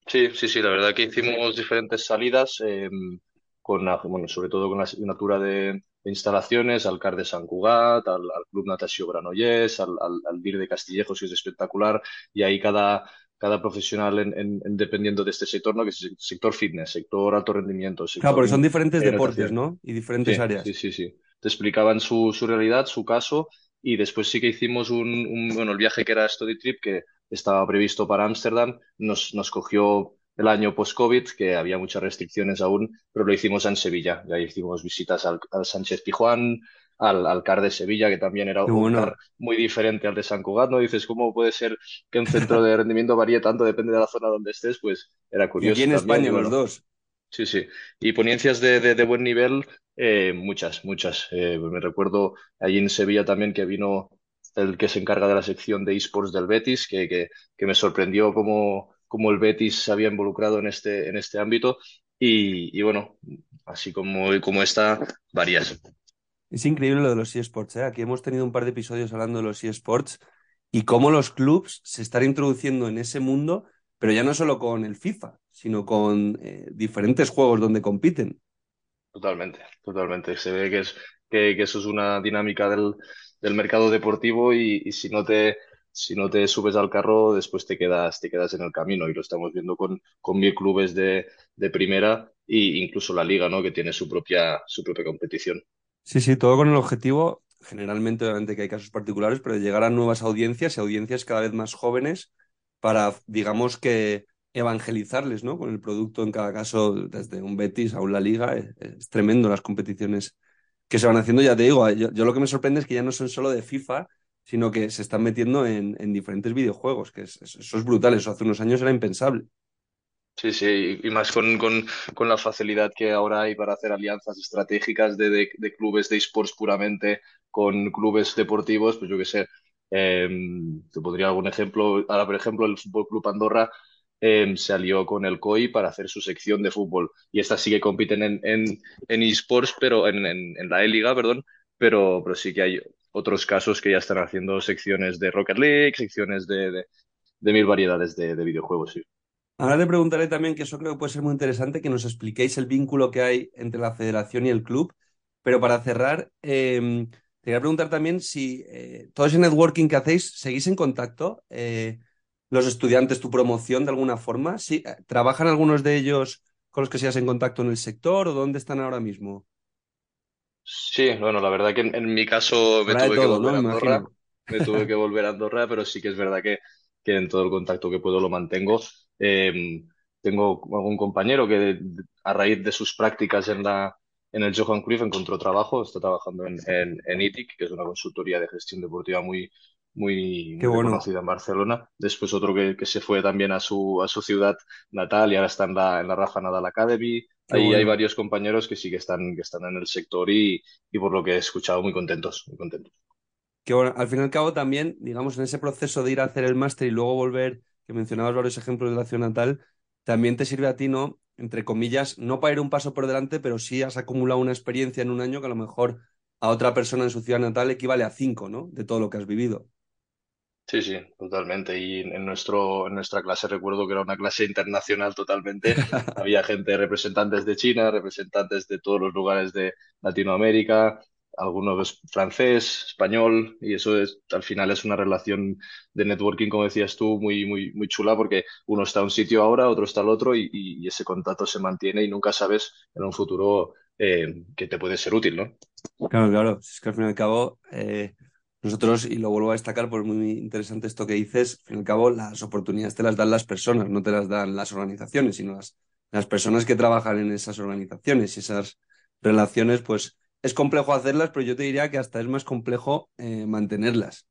Sí, 0.05 0.29
sí, 0.33 0.47
sí, 0.47 0.61
la 0.61 0.69
verdad 0.69 0.93
que 0.93 1.03
hicimos 1.03 1.55
diferentes 1.55 2.05
salidas, 2.05 2.61
em, 2.61 3.19
con, 3.67 3.85
bueno, 4.05 4.29
sobre 4.29 4.47
todo 4.47 4.69
con 4.69 4.77
la 4.77 4.85
asignatura 4.85 5.37
de, 5.39 5.83
instalaciones, 6.05 6.85
al 6.85 6.99
CAR 6.99 7.17
de 7.17 7.25
San 7.25 7.45
Cugat, 7.45 8.07
al, 8.07 8.21
Club 8.49 8.65
Natasio 8.65 9.07
Granollers, 9.07 9.81
al, 9.81 9.89
al, 9.99 10.21
al 10.25 10.41
DIR 10.41 10.57
de 10.57 10.67
Castillejos, 10.69 11.19
que 11.19 11.25
es 11.25 11.33
espectacular, 11.33 12.01
y 12.33 12.43
ahí 12.43 12.61
cada, 12.61 13.03
cada 13.37 13.61
profesional 13.61 14.19
en, 14.19 14.61
dependiendo 14.77 15.25
de 15.25 15.31
este 15.31 15.45
sector, 15.45 15.75
¿no? 15.75 15.83
Que 15.83 15.89
es 15.89 16.15
sector 16.17 16.53
fitness, 16.53 16.91
sector 16.91 17.35
alto 17.35 17.51
rendimiento. 17.51 18.07
Sector 18.07 18.21
claro, 18.21 18.35
porque 18.37 18.49
son 18.49 18.61
diferentes 18.61 19.01
deportes, 19.01 19.51
¿no? 19.51 19.77
Y 19.83 19.91
diferentes 19.91 20.39
áreas. 20.39 20.63
Sí, 20.63 20.73
sí, 20.73 20.93
sí. 20.93 21.13
Te 21.41 21.49
explicaban 21.49 21.99
su, 21.99 22.31
su 22.31 22.47
realidad, 22.47 22.85
su 22.85 23.03
caso, 23.03 23.49
y 23.81 23.97
después 23.97 24.29
sí 24.29 24.39
que 24.39 24.47
hicimos 24.47 24.89
un, 24.89 25.09
un, 25.09 25.49
bueno, 25.53 25.73
el 25.73 25.77
viaje 25.77 26.05
que 26.05 26.13
era 26.13 26.29
Study 26.29 26.57
Trip, 26.57 26.77
que 26.81 27.03
estaba 27.29 27.67
previsto 27.67 28.07
para 28.07 28.23
Ámsterdam, 28.23 28.79
nos, 28.97 29.33
nos 29.33 29.51
cogió 29.51 30.16
el 30.37 30.47
año 30.47 30.75
post-COVID, 30.75 31.29
que 31.35 31.55
había 31.55 31.77
muchas 31.77 32.01
restricciones 32.01 32.61
aún, 32.61 32.97
pero 33.11 33.25
lo 33.25 33.33
hicimos 33.33 33.65
en 33.65 33.75
Sevilla. 33.75 34.23
Y 34.27 34.33
ahí 34.33 34.43
hicimos 34.43 34.83
visitas 34.83 35.25
al, 35.25 35.39
Sánchez 35.63 36.03
Pijuán, 36.03 36.59
al, 36.99 37.25
al, 37.25 37.43
CAR 37.43 37.61
de 37.61 37.71
Sevilla, 37.71 38.09
que 38.09 38.19
también 38.19 38.47
era 38.47 38.63
un 38.63 38.93
CAR 38.93 39.15
muy 39.39 39.57
diferente 39.57 40.07
al 40.07 40.15
de 40.15 40.23
San 40.23 40.43
Cugat, 40.43 40.69
¿no? 40.69 40.79
Dices, 40.79 41.07
¿cómo 41.07 41.33
puede 41.33 41.51
ser 41.51 41.77
que 42.11 42.19
un 42.19 42.27
centro 42.27 42.61
de 42.61 42.77
rendimiento 42.77 43.15
varíe 43.15 43.39
tanto? 43.39 43.63
Depende 43.63 43.93
de 43.93 43.99
la 43.99 44.07
zona 44.07 44.27
donde 44.27 44.51
estés, 44.51 44.77
pues 44.79 45.11
era 45.31 45.49
curioso. 45.49 45.81
Y 45.81 45.83
en 45.83 45.93
España 45.93 46.31
los 46.31 46.49
dos. 46.49 46.83
Sí, 47.29 47.45
sí. 47.45 47.67
Y 47.99 48.13
ponencias 48.13 48.61
de, 48.61 48.79
de, 48.79 49.03
buen 49.03 49.23
nivel, 49.23 49.65
eh, 49.97 50.33
muchas, 50.33 50.85
muchas. 50.85 51.27
Eh, 51.31 51.59
me 51.59 51.79
recuerdo 51.79 52.35
allí 52.59 52.77
en 52.77 52.89
Sevilla 52.89 53.25
también 53.25 53.53
que 53.53 53.65
vino 53.65 54.09
el 54.55 54.77
que 54.77 54.87
se 54.87 54.99
encarga 54.99 55.27
de 55.27 55.35
la 55.35 55.41
sección 55.43 55.83
de 55.83 55.95
esports 55.95 56.31
del 56.31 56.47
Betis, 56.47 56.87
que, 56.87 57.09
que, 57.09 57.27
que 57.57 57.65
me 57.65 57.75
sorprendió 57.75 58.33
cómo 58.33 58.95
cómo 59.07 59.31
el 59.31 59.39
Betis 59.39 59.81
se 59.83 59.91
había 59.91 60.09
involucrado 60.09 60.59
en 60.59 60.67
este, 60.67 61.09
en 61.09 61.17
este 61.17 61.39
ámbito 61.39 61.77
y, 62.19 62.81
bueno, 62.81 63.17
así 63.65 63.93
como, 63.93 64.29
como 64.41 64.63
está, 64.63 64.99
varias. 65.31 65.79
Es 66.49 66.65
increíble 66.65 67.01
lo 67.01 67.09
de 67.09 67.15
los 67.15 67.35
eSports. 67.35 67.75
¿eh? 67.75 67.83
Aquí 67.83 68.01
hemos 68.01 68.21
tenido 68.21 68.43
un 68.43 68.51
par 68.51 68.63
de 68.63 68.71
episodios 68.71 69.13
hablando 69.13 69.39
de 69.39 69.43
los 69.43 69.63
eSports 69.63 70.19
y 70.71 70.83
cómo 70.83 71.11
los 71.11 71.29
clubs 71.29 71.81
se 71.83 72.01
están 72.01 72.23
introduciendo 72.23 72.87
en 72.87 72.97
ese 72.97 73.19
mundo, 73.19 73.65
pero 73.99 74.13
ya 74.13 74.23
no 74.23 74.33
solo 74.33 74.59
con 74.59 74.85
el 74.85 74.95
FIFA, 74.95 75.39
sino 75.51 75.85
con 75.85 76.39
eh, 76.41 76.67
diferentes 76.71 77.29
juegos 77.29 77.59
donde 77.59 77.81
compiten. 77.81 78.39
Totalmente, 79.11 79.59
totalmente. 79.83 80.37
Se 80.37 80.51
ve 80.51 80.69
que, 80.69 80.79
es, 80.79 80.95
que, 81.29 81.61
eso 81.61 81.79
es 81.79 81.85
una 81.85 82.21
dinámica 82.21 82.69
del, 82.69 82.95
del 83.41 83.53
mercado 83.53 83.89
deportivo 83.89 84.53
y, 84.53 84.81
y 84.85 84.91
si 84.91 85.09
no 85.09 85.23
te 85.23 85.57
si 85.97 86.15
no 86.15 86.29
te 86.29 86.47
subes 86.47 86.75
al 86.75 86.89
carro, 86.89 87.33
después 87.33 87.65
te 87.65 87.77
quedas, 87.77 88.19
te 88.19 88.29
quedas 88.29 88.53
en 88.53 88.61
el 88.61 88.71
camino. 88.71 89.09
Y 89.09 89.13
lo 89.13 89.21
estamos 89.21 89.51
viendo 89.53 89.75
con, 89.75 90.01
con 90.21 90.39
mil 90.39 90.53
clubes 90.53 90.93
de, 90.93 91.25
de 91.55 91.69
primera 91.69 92.31
e 92.47 92.57
incluso 92.57 93.13
la 93.13 93.23
liga, 93.23 93.49
¿no? 93.49 93.63
Que 93.63 93.71
tiene 93.71 93.91
su 93.91 94.07
propia, 94.07 94.61
su 94.67 94.83
propia 94.83 95.03
competición. 95.05 95.61
Sí, 96.03 96.21
sí, 96.21 96.37
todo 96.37 96.55
con 96.55 96.69
el 96.69 96.75
objetivo, 96.75 97.43
generalmente, 97.61 98.25
obviamente 98.25 98.55
que 98.55 98.61
hay 98.63 98.69
casos 98.69 98.91
particulares, 98.91 99.39
pero 99.41 99.55
de 99.55 99.61
llegar 99.61 99.83
a 99.83 99.89
nuevas 99.89 100.21
audiencias 100.21 100.77
y 100.77 100.79
audiencias 100.79 101.25
cada 101.25 101.41
vez 101.41 101.53
más 101.53 101.73
jóvenes 101.73 102.31
para, 102.79 103.13
digamos 103.25 103.77
que, 103.77 104.25
evangelizarles, 104.53 105.43
¿no? 105.43 105.57
Con 105.57 105.69
el 105.69 105.79
producto 105.79 106.23
en 106.23 106.31
cada 106.31 106.53
caso, 106.53 106.93
desde 106.93 107.41
un 107.41 107.57
Betis 107.57 107.93
a 107.93 108.01
un 108.01 108.11
La 108.11 108.19
Liga, 108.19 108.55
es, 108.55 109.09
tremendo 109.09 109.49
las 109.49 109.61
competiciones 109.61 110.35
que 110.87 110.99
se 110.99 111.07
van 111.07 111.17
haciendo. 111.17 111.41
Ya 111.41 111.55
te 111.55 111.63
digo, 111.63 111.89
yo, 111.89 112.09
lo 112.25 112.33
que 112.33 112.39
me 112.39 112.47
sorprende 112.47 112.79
es 112.79 112.87
que 112.87 112.95
ya 112.95 113.03
no 113.03 113.11
son 113.11 113.29
solo 113.29 113.49
de 113.49 113.61
FIFA, 113.61 114.07
sino 114.47 114.71
que 114.71 114.89
se 114.89 115.01
están 115.01 115.23
metiendo 115.23 115.65
en, 115.67 115.97
en 115.99 116.13
diferentes 116.13 116.53
videojuegos, 116.53 117.11
que 117.11 117.23
eso 117.23 117.45
es 117.45 117.83
brutal, 117.83 118.13
eso 118.13 118.31
hace 118.31 118.45
unos 118.45 118.61
años 118.61 118.81
era 118.81 118.91
impensable. 118.91 119.45
Sí, 120.35 120.53
sí, 120.53 120.99
y 121.03 121.09
más 121.09 121.31
con, 121.31 121.57
con, 121.57 121.83
con, 122.13 122.29
la 122.29 122.37
facilidad 122.37 122.91
que 122.95 123.11
ahora 123.11 123.41
hay 123.41 123.55
para 123.55 123.73
hacer 123.73 123.91
alianzas 123.91 124.37
estratégicas 124.37 125.17
de, 125.17 125.49
de, 125.57 125.75
clubes 125.75 126.09
de 126.09 126.17
esports 126.17 126.53
puramente 126.55 127.21
con 127.49 127.91
clubes 127.91 128.35
deportivos, 128.35 128.97
pues 128.97 129.09
yo 129.09 129.17
qué 129.17 129.25
sé, 129.25 129.47
eh, 129.89 130.29
te 130.93 131.01
podría 131.01 131.27
algún 131.29 131.47
ejemplo, 131.47 132.05
ahora 132.07 132.27
por 132.27 132.35
ejemplo 132.35 132.67
el 132.67 132.77
Fútbol 132.77 133.07
Club 133.07 133.27
Andorra 133.27 133.71
eh, 134.21 134.53
se 134.57 134.73
alió 134.73 135.07
con 135.07 135.25
el 135.25 135.39
COI 135.39 135.69
para 135.69 135.89
hacer 135.89 136.07
su 136.07 136.21
sección 136.21 136.61
de 136.61 136.69
fútbol 136.71 137.09
y 137.31 137.39
esta 137.39 137.57
sí 137.57 137.71
que 137.71 137.79
compiten 137.79 138.21
en, 138.21 138.39
en, 138.43 138.77
en 139.07 139.23
esports, 139.23 139.73
pero 139.79 140.07
en, 140.07 140.23
en, 140.25 140.55
en 140.57 140.69
la 140.69 140.83
E-Liga, 140.83 141.15
perdón, 141.15 141.43
pero, 141.77 142.21
pero 142.23 142.35
sí 142.35 142.53
que 142.53 142.61
hay 142.61 142.79
otros 143.17 143.45
casos 143.47 143.81
que 143.81 143.91
ya 143.91 143.97
están 143.97 144.19
haciendo 144.19 144.61
secciones 144.61 145.17
de 145.19 145.31
Rocket 145.31 145.57
League, 145.57 145.93
secciones 145.95 146.45
de, 146.45 146.85
de, 147.39 147.53
mil 147.53 147.65
variedades 147.65 148.15
de, 148.15 148.35
videojuegos, 148.35 148.93
sí. 148.93 149.01
Ahora 149.57 149.77
te 149.77 149.87
preguntaré 149.87 150.27
también, 150.27 150.53
que 150.53 150.63
eso 150.63 150.77
creo 150.77 150.91
que 150.93 150.99
puede 150.99 151.13
ser 151.13 151.23
muy 151.23 151.31
interesante, 151.31 151.81
que 151.81 151.89
nos 151.89 152.05
expliquéis 152.05 152.59
el 152.59 152.67
vínculo 152.67 153.09
que 153.09 153.21
hay 153.21 153.49
entre 153.55 153.81
la 153.81 153.95
federación 153.95 154.45
y 154.45 154.49
el 154.49 154.61
club. 154.61 154.93
Pero 155.41 155.59
para 155.59 155.81
cerrar, 155.81 156.29
eh, 156.43 157.07
te 157.41 157.45
quería 157.45 157.59
preguntar 157.59 157.89
también 157.89 158.21
si 158.21 158.63
eh, 158.67 159.09
todo 159.15 159.25
ese 159.25 159.39
networking 159.39 159.87
que 159.87 159.95
hacéis, 159.95 160.33
¿seguís 160.35 160.67
en 160.67 160.75
contacto? 160.75 161.43
Eh, 161.49 161.97
los 162.51 162.67
estudiantes, 162.67 163.19
tu 163.19 163.31
promoción 163.31 163.83
de 163.83 163.91
alguna 163.91 164.17
forma. 164.17 164.59
¿Sí? 164.59 164.83
¿Trabajan 165.07 165.47
algunos 165.47 165.81
de 165.81 165.95
ellos 165.95 166.43
con 166.69 166.83
los 166.83 166.89
que 166.89 166.99
seas 166.99 167.15
en 167.15 167.25
contacto 167.25 167.63
en 167.63 167.69
el 167.69 167.77
sector 167.77 168.27
o 168.27 168.33
dónde 168.33 168.59
están 168.59 168.79
ahora 168.79 168.99
mismo? 168.99 169.47
Sí, 170.69 171.15
bueno, 171.17 171.39
la 171.39 171.49
verdad 171.49 171.73
que 171.73 171.79
en, 171.79 172.13
mi 172.13 172.25
caso 172.25 172.83
me 172.85 172.93
tuve 172.93 173.15
que 173.15 173.25
volver 173.25 173.55
a 173.55 173.57
Andorra, 173.59 174.03
me 174.49 174.59
tuve 174.59 174.85
que 174.85 174.95
volver 174.95 175.23
a 175.23 175.29
Andorra, 175.29 175.65
pero 175.65 175.85
sí 175.85 176.01
que 176.01 176.09
es 176.09 176.17
verdad 176.17 176.43
que, 176.43 176.59
que 177.01 177.15
en 177.15 177.29
todo 177.29 177.43
el 177.43 177.49
contacto 177.49 177.89
que 177.89 177.99
puedo 177.99 178.19
lo 178.19 178.29
mantengo. 178.29 178.81
Em, 179.17 179.87
tengo 180.21 180.61
algún 180.75 180.97
compañero 180.97 181.47
que 181.47 181.79
a 182.25 182.33
raíz 182.33 182.61
de 182.61 182.73
sus 182.73 182.93
prácticas 182.95 183.47
en 183.47 183.63
la 183.63 183.95
en 184.33 184.43
el 184.43 184.53
Johan 184.53 184.81
Cruyff 184.81 185.01
encontró 185.01 185.37
trabajo, 185.39 185.83
está 185.83 186.01
trabajando 186.01 186.45
en, 186.45 186.57
en, 186.67 186.97
en 187.05 187.21
ITIC, 187.21 187.55
que 187.57 187.63
es 187.63 187.71
una 187.71 187.85
consultoría 187.85 188.41
de 188.41 188.49
gestión 188.49 188.81
deportiva 188.81 189.21
muy, 189.21 189.49
muy, 189.97 190.59
conocida 190.61 191.19
en 191.19 191.25
Barcelona. 191.25 191.89
Después 191.97 192.33
otro 192.33 192.53
que, 192.53 192.77
que, 192.77 192.85
se 192.85 193.01
fue 193.01 193.21
también 193.23 193.51
a 193.51 193.59
su, 193.59 194.01
a 194.03 194.07
su 194.07 194.21
ciudad 194.21 194.55
natal 194.91 195.33
y 195.33 195.35
ahora 195.35 195.47
está 195.47 195.63
en 195.63 195.73
la, 195.73 195.99
en 196.01 196.07
la 196.07 196.15
Rafa 196.15 196.39
Nadal 196.39 196.65
Academy. 196.65 197.25
Ahí 197.49 197.73
hay 197.73 197.83
varios 197.83 198.13
compañeros 198.13 198.67
que 198.67 198.75
sí 198.75 198.91
que 198.91 198.97
están, 198.97 199.35
que 199.35 199.41
están 199.41 199.63
en 199.65 199.77
el 199.77 199.87
sector 199.87 200.29
y, 200.29 200.61
y 200.91 200.99
por 200.99 201.11
lo 201.11 201.23
que 201.23 201.31
he 201.31 201.37
escuchado 201.37 201.81
muy 201.81 201.93
contentos, 201.93 202.43
muy 202.47 202.57
contentos. 202.57 202.93
Que 203.63 203.73
bueno, 203.73 203.93
al 203.97 204.07
fin 204.07 204.19
y 204.19 204.23
al 204.23 204.29
cabo 204.29 204.53
también, 204.53 204.97
digamos, 204.99 205.37
en 205.37 205.45
ese 205.45 205.57
proceso 205.57 206.03
de 206.03 206.11
ir 206.11 206.21
a 206.21 206.25
hacer 206.25 206.43
el 206.43 206.55
máster 206.55 206.87
y 206.87 206.91
luego 206.91 207.15
volver, 207.15 207.61
que 207.87 207.93
mencionabas 207.93 208.35
varios 208.35 208.57
ejemplos 208.57 208.91
de 208.91 208.97
la 208.97 209.05
ciudad 209.05 209.27
natal, 209.27 209.65
también 210.03 210.37
te 210.37 210.45
sirve 210.45 210.67
a 210.67 210.75
ti, 210.75 210.89
¿no? 210.89 211.19
Entre 211.37 211.65
comillas, 211.65 212.19
no 212.19 212.39
para 212.39 212.53
ir 212.53 212.59
un 212.59 212.69
paso 212.69 212.93
por 212.93 213.07
delante, 213.07 213.39
pero 213.39 213.57
sí 213.57 213.81
has 213.81 213.97
acumulado 213.97 214.39
una 214.39 214.51
experiencia 214.51 215.01
en 215.01 215.09
un 215.09 215.21
año 215.21 215.39
que 215.39 215.47
a 215.47 215.49
lo 215.49 215.55
mejor 215.55 216.01
a 216.39 216.49
otra 216.49 216.73
persona 216.73 217.03
en 217.03 217.09
su 217.09 217.21
ciudad 217.21 217.39
natal 217.39 217.71
equivale 217.71 218.03
a 218.03 218.11
cinco, 218.11 218.47
¿no? 218.47 218.69
De 218.71 218.83
todo 218.83 218.99
lo 218.99 219.09
que 219.09 219.17
has 219.17 219.25
vivido. 219.25 219.67
Sí, 220.67 220.81
sí, 220.81 220.97
totalmente. 221.17 221.79
Y 221.79 222.01
en 222.01 222.25
nuestro, 222.25 222.87
en 222.87 222.95
nuestra 222.95 223.21
clase 223.21 223.47
recuerdo 223.47 223.87
que 223.87 223.93
era 223.93 224.01
una 224.01 224.17
clase 224.17 224.43
internacional 224.43 225.15
totalmente. 225.15 225.75
Había 226.17 226.43
gente, 226.43 226.75
representantes 226.75 227.45
de 227.45 227.55
China, 227.55 227.89
representantes 227.89 228.67
de 228.67 228.79
todos 228.79 228.99
los 228.99 229.13
lugares 229.13 229.53
de 229.53 229.73
Latinoamérica, 230.01 230.99
algunos 231.37 232.01
francés, 232.11 232.85
español, 232.87 233.57
y 233.61 233.75
eso 233.75 234.01
es, 234.01 234.19
al 234.31 234.43
final 234.43 234.71
es 234.71 234.83
una 234.83 234.97
relación 234.97 235.57
de 235.93 236.05
networking, 236.05 236.49
como 236.49 236.63
decías 236.65 236.97
tú, 236.97 237.19
muy, 237.21 237.45
muy, 237.45 237.71
muy 237.73 237.87
chula, 237.87 238.17
porque 238.17 238.43
uno 238.65 238.83
está 238.83 238.99
a 239.01 239.03
un 239.03 239.11
sitio 239.11 239.43
ahora, 239.43 239.69
otro 239.69 239.85
está 239.85 240.01
al 240.01 240.09
otro, 240.09 240.35
y, 240.35 240.49
y, 240.51 240.87
ese 240.87 241.03
contacto 241.05 241.45
se 241.45 241.59
mantiene 241.59 242.03
y 242.03 242.09
nunca 242.09 242.33
sabes 242.33 242.73
en 242.95 243.03
un 243.03 243.13
futuro 243.13 243.73
eh, 243.99 244.43
que 244.55 244.67
te 244.67 244.79
puede 244.79 244.97
ser 244.97 245.13
útil, 245.13 245.37
¿no? 245.37 245.57
Claro, 246.09 246.29
claro. 246.29 246.59
Es 246.59 246.79
que 246.81 246.89
al 246.89 246.95
fin 246.95 247.05
y 247.05 247.07
al 247.07 247.15
cabo, 247.15 247.59
eh, 247.71 248.15
nosotros, 248.61 249.05
y 249.05 249.17
lo 249.17 249.29
vuelvo 249.29 249.51
a 249.51 249.53
destacar, 249.53 249.89
por 249.89 250.03
muy 250.03 250.31
interesante 250.31 250.87
esto 250.87 251.05
que 251.07 251.13
dices, 251.13 251.59
al 251.61 251.65
fin 251.65 251.75
y 251.77 251.79
al 251.79 251.85
cabo, 251.85 252.09
las 252.09 252.41
oportunidades 252.41 252.95
te 252.95 253.03
las 253.03 253.15
dan 253.15 253.31
las 253.31 253.45
personas, 253.45 253.89
no 253.89 254.01
te 254.03 254.11
las 254.11 254.27
dan 254.27 254.55
las 254.55 254.71
organizaciones, 254.71 255.37
sino 255.37 255.53
las, 255.53 255.77
las 256.11 256.25
personas 256.25 256.65
que 256.65 256.75
trabajan 256.75 257.19
en 257.19 257.31
esas 257.31 257.59
organizaciones 257.59 258.35
y 258.37 258.39
esas 258.39 258.79
relaciones, 259.21 259.81
pues 259.81 260.17
es 260.41 260.53
complejo 260.53 260.93
hacerlas, 260.93 261.31
pero 261.31 261.45
yo 261.45 261.55
te 261.55 261.63
diría 261.63 261.89
que 261.91 261.97
hasta 261.97 262.19
es 262.19 262.27
más 262.27 262.43
complejo 262.43 263.09
eh, 263.17 263.45
mantenerlas. 263.45 264.27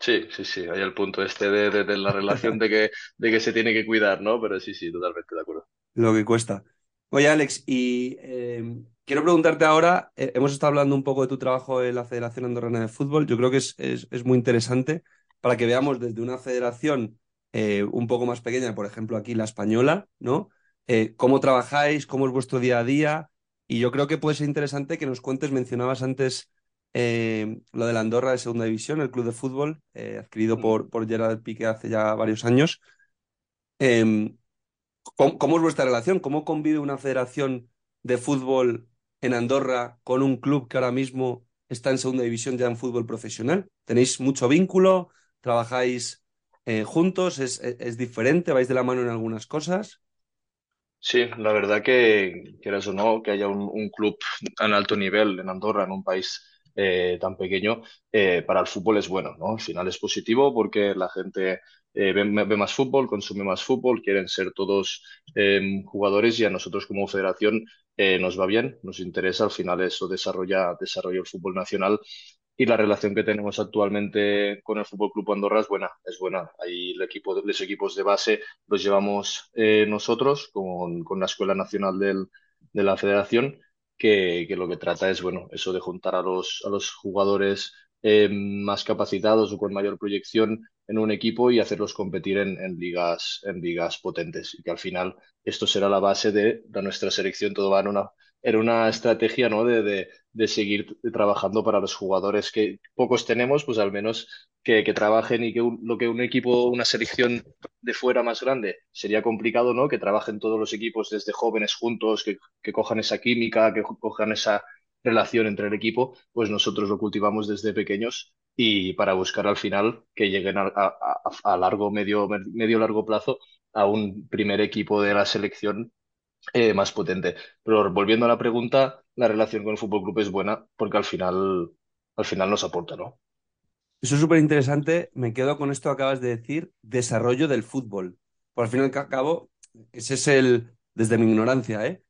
Sí, 0.00 0.28
sí, 0.30 0.44
sí, 0.44 0.60
hay 0.60 0.80
el 0.80 0.94
punto 0.94 1.22
este 1.24 1.50
de, 1.50 1.84
de, 1.84 1.96
la 1.96 2.12
relación 2.12 2.58
de 2.58 2.68
que, 2.68 2.90
de 3.16 3.30
que 3.30 3.40
se 3.40 3.52
tiene 3.52 3.72
que 3.72 3.84
cuidar, 3.84 4.20
¿no? 4.20 4.40
Pero 4.40 4.60
sí, 4.60 4.72
sí, 4.72 4.92
totalmente 4.92 5.34
de 5.34 5.40
acuerdo. 5.40 5.66
Lo 5.94 6.14
que 6.14 6.24
cuesta. 6.24 6.62
Oye, 7.10 7.28
Alex, 7.28 7.64
y 7.66 8.16
eh, 8.20 8.62
Quiero 9.08 9.22
preguntarte 9.22 9.64
ahora, 9.64 10.12
eh, 10.16 10.32
hemos 10.34 10.52
estado 10.52 10.68
hablando 10.68 10.94
un 10.94 11.02
poco 11.02 11.22
de 11.22 11.28
tu 11.28 11.38
trabajo 11.38 11.82
en 11.82 11.94
la 11.94 12.04
Federación 12.04 12.44
Andorrana 12.44 12.80
de 12.80 12.88
Fútbol, 12.88 13.26
yo 13.26 13.38
creo 13.38 13.50
que 13.50 13.56
es, 13.56 13.74
es, 13.78 14.24
muy 14.26 14.36
interesante 14.36 15.02
para 15.40 15.56
que 15.56 15.64
veamos 15.64 15.98
desde 15.98 16.20
una 16.20 16.36
federación 16.36 17.18
eh, 17.54 17.84
un 17.84 18.06
poco 18.06 18.26
más 18.26 18.42
pequeña, 18.42 18.74
por 18.74 18.84
ejemplo 18.84 19.16
aquí 19.16 19.34
la 19.34 19.44
española, 19.44 20.08
¿no? 20.18 20.50
Eh, 20.88 21.14
cómo 21.16 21.40
trabajáis, 21.40 22.06
cómo 22.06 22.26
es 22.26 22.32
vuestro 22.34 22.60
día 22.60 22.80
a 22.80 22.84
día 22.84 23.30
Y 23.66 23.78
yo 23.78 23.92
creo 23.92 24.08
que 24.08 24.18
puede 24.18 24.36
ser 24.36 24.46
interesante 24.46 24.98
que 24.98 25.06
nos 25.06 25.22
cuentes, 25.22 25.52
mencionabas 25.52 26.02
antes 26.02 26.50
lo 26.92 27.86
de 27.86 27.92
la 27.94 28.00
Andorra 28.00 28.32
de 28.32 28.38
Segunda 28.38 28.66
División, 28.66 29.00
el 29.00 29.10
club 29.10 29.24
de 29.24 29.32
fútbol, 29.32 29.80
adquirido 29.94 30.58
Mm. 30.58 30.60
por, 30.60 30.90
por 30.90 31.08
Gerard 31.08 31.40
Piqué 31.42 31.64
hace 31.64 31.88
ya 31.88 32.14
varios 32.14 32.44
años. 32.44 32.82
Em, 33.78 34.36
¿cómo, 35.16 35.38
cómo 35.38 35.56
es 35.56 35.62
vuestra 35.62 35.86
relación? 35.86 36.20
¿Cómo 36.20 36.44
convive 36.44 36.78
una 36.78 36.98
federación 36.98 37.70
de 38.02 38.18
fútbol 38.18 38.88
en 39.20 39.34
Andorra 39.34 39.98
con 40.04 40.22
un 40.22 40.36
club 40.38 40.68
que 40.68 40.76
ahora 40.76 40.92
mismo 40.92 41.46
está 41.68 41.90
en 41.90 41.98
Segunda 41.98 42.24
División 42.24 42.58
ya 42.58 42.66
en 42.66 42.76
fútbol 42.76 43.06
profesional? 43.06 43.68
¿Tenéis 43.84 44.20
mucho 44.20 44.48
vínculo? 44.48 45.10
¿Trabajáis 45.40 46.24
eh, 46.66 46.84
juntos? 46.84 47.38
¿Es, 47.38 47.60
es- 47.60 47.96
diferente? 47.98 48.52
¿Vais 48.52 48.68
de 48.68 48.74
la 48.74 48.82
mano 48.82 49.02
en 49.02 49.08
algunas 49.08 49.46
cosas? 49.46 50.00
Sí, 51.00 51.26
la 51.38 51.52
verdad 51.52 51.82
que, 51.82 52.56
quieras 52.60 52.86
o 52.88 52.92
no, 52.92 53.22
que 53.22 53.30
haya 53.30 53.46
un, 53.48 53.88
club 53.90 54.16
tan 54.56 54.72
alto 54.74 54.96
nivel 54.96 55.38
en 55.38 55.48
Andorra, 55.48 55.84
en 55.84 55.92
un 55.92 56.02
país 56.04 56.44
eh, 56.74 57.18
tan 57.20 57.36
pequeño, 57.36 57.82
eh, 58.12 58.42
para 58.42 58.60
el 58.60 58.66
fútbol 58.66 58.98
es 58.98 59.08
bueno, 59.08 59.34
¿no? 59.38 59.52
Al 59.54 59.60
final 59.60 59.86
es 59.88 59.98
positivo 59.98 60.52
porque 60.52 60.94
la 60.94 61.08
gente 61.08 61.60
eh, 61.94 62.12
ve, 62.12 62.24
más 62.56 62.72
fútbol, 62.74 63.06
consume 63.08 63.44
más 63.44 63.62
fútbol, 63.64 64.02
quieren 64.02 64.28
ser 64.28 64.52
todos 64.52 65.02
eh, 65.34 65.82
jugadores 65.86 66.38
y 66.40 66.44
a 66.44 66.50
nosotros 66.50 66.86
como 66.86 67.06
federación 67.08 67.64
eh, 67.96 68.18
nos 68.18 68.38
va 68.38 68.46
bien, 68.46 68.78
nos 68.82 69.00
interesa, 69.00 69.44
al 69.44 69.50
final 69.50 69.80
eso 69.82 70.06
desarrolla, 70.08 70.74
desarrolla 70.80 71.18
el 71.20 71.26
fútbol 71.26 71.54
nacional 71.54 71.98
y 72.56 72.66
la 72.66 72.76
relación 72.76 73.14
que 73.14 73.22
tenemos 73.24 73.58
actualmente 73.60 74.60
con 74.64 74.78
el 74.78 74.84
Fútbol 74.84 75.12
Club 75.12 75.30
Andorra 75.32 75.60
es 75.60 75.68
buena, 75.68 75.90
es 76.04 76.18
buena. 76.18 76.50
Ahí 76.58 76.90
el 76.92 77.02
equipo, 77.02 77.40
los 77.40 77.60
equipos 77.60 77.94
de 77.94 78.02
base 78.02 78.40
los 78.66 78.82
llevamos 78.82 79.50
eh, 79.54 79.86
nosotros 79.88 80.50
con, 80.52 81.04
con 81.04 81.20
la 81.20 81.26
Escuela 81.26 81.54
Nacional 81.54 81.98
del- 81.98 82.26
de 82.72 82.82
la 82.82 82.96
Federación, 82.96 83.60
que, 83.96 84.44
que 84.48 84.56
lo 84.56 84.68
que 84.68 84.76
trata 84.76 85.08
es, 85.10 85.22
bueno, 85.22 85.48
eso 85.52 85.72
de 85.72 85.80
juntar 85.80 86.14
a 86.16 86.22
los, 86.22 86.62
a 86.66 86.68
los 86.70 86.90
jugadores 86.92 87.72
eh, 88.02 88.28
más 88.30 88.84
capacitados 88.84 89.52
o 89.52 89.58
con 89.58 89.72
mayor 89.72 89.98
proyección 89.98 90.60
en 90.86 90.98
un 90.98 91.10
equipo 91.10 91.50
y 91.50 91.60
hacerlos 91.60 91.94
competir 91.94 92.38
en, 92.38 92.58
en 92.62 92.78
ligas, 92.78 93.40
en 93.44 93.60
ligas 93.60 93.98
potentes. 93.98 94.54
Y 94.58 94.62
que 94.62 94.70
al 94.70 94.78
final 94.78 95.16
esto 95.44 95.66
será 95.66 95.88
la 95.88 95.98
base 96.00 96.32
de, 96.32 96.62
de 96.66 96.82
nuestra 96.82 97.10
selección. 97.10 97.54
Todo 97.54 97.70
va 97.70 97.80
en 97.80 97.88
una, 97.88 98.10
era 98.42 98.58
una 98.58 98.88
estrategia, 98.88 99.48
¿no? 99.48 99.64
de, 99.64 99.82
de 99.82 100.08
de 100.32 100.46
seguir 100.46 100.98
trabajando 101.12 101.64
para 101.64 101.80
los 101.80 101.94
jugadores 101.96 102.52
que 102.52 102.78
pocos 102.94 103.26
tenemos, 103.26 103.64
pues 103.64 103.78
al 103.78 103.90
menos 103.90 104.28
que, 104.62 104.84
que 104.84 104.94
trabajen 104.94 105.42
y 105.42 105.52
que 105.52 105.62
un- 105.62 105.80
lo 105.82 105.98
que 105.98 106.06
un 106.08 106.20
equipo, 106.20 106.66
una 106.68 106.84
selección 106.84 107.42
de 107.80 107.94
fuera 107.94 108.22
más 108.22 108.40
grande 108.42 108.76
sería 108.92 109.22
complicado, 109.22 109.74
¿no? 109.74 109.88
Que 109.88 109.98
trabajen 109.98 110.38
todos 110.38 110.58
los 110.60 110.72
equipos 110.72 111.10
desde 111.10 111.32
jóvenes 111.32 111.74
juntos, 111.74 112.22
que, 112.24 112.38
que 112.62 112.72
cojan 112.72 112.98
esa 113.00 113.18
química, 113.20 113.72
que 113.74 113.82
co- 113.82 113.98
cojan 113.98 114.32
esa 114.32 114.62
relación 115.04 115.46
entre 115.46 115.68
el 115.68 115.74
equipo, 115.74 116.16
pues 116.32 116.50
nosotros 116.50 116.88
lo 116.88 116.98
cultivamos 116.98 117.48
desde 117.48 117.72
pequeños 117.74 118.34
y 118.56 118.92
para 118.94 119.14
buscar 119.14 119.46
al 119.46 119.56
final 119.56 120.04
que 120.14 120.30
lleguen 120.30 120.58
a, 120.58 120.66
a- 121.44 121.56
largo, 121.56 121.90
medio, 121.90 122.28
medio 122.28 122.78
largo 122.78 123.04
plazo 123.06 123.38
a 123.72 123.86
un 123.86 124.28
primer 124.28 124.60
equipo 124.60 125.02
de 125.02 125.14
la 125.14 125.26
selección 125.26 125.92
eh, 126.54 126.74
más 126.74 126.92
potente. 126.92 127.36
Pero 127.64 127.92
volviendo 127.92 128.26
a 128.26 128.28
la 128.30 128.38
pregunta, 128.38 129.02
la 129.16 129.28
relación 129.28 129.64
con 129.64 129.72
el 129.72 129.78
Fútbol 129.78 130.02
Club 130.04 130.18
es 130.20 130.30
buena 130.30 130.66
porque 130.76 130.98
al 130.98 131.04
final, 131.04 131.70
al 132.16 132.24
final 132.24 132.50
nos 132.50 132.64
aporta, 132.64 132.96
¿no? 132.96 133.18
Eso 134.00 134.14
es 134.14 134.20
súper 134.20 134.38
interesante. 134.38 135.10
Me 135.14 135.32
quedo 135.32 135.58
con 135.58 135.70
esto 135.70 135.88
que 135.90 135.94
acabas 135.94 136.20
de 136.20 136.36
decir, 136.36 136.72
desarrollo 136.82 137.48
del 137.48 137.62
fútbol. 137.64 138.18
Por 138.54 138.64
al 138.64 138.70
fin 138.70 138.80
y 138.80 138.84
al 138.84 138.90
cabo, 139.08 139.50
ese 139.92 140.14
es 140.14 140.28
el, 140.28 140.72
desde 140.94 141.18
mi 141.18 141.30
ignorancia, 141.30 141.86
¿eh? 141.86 142.02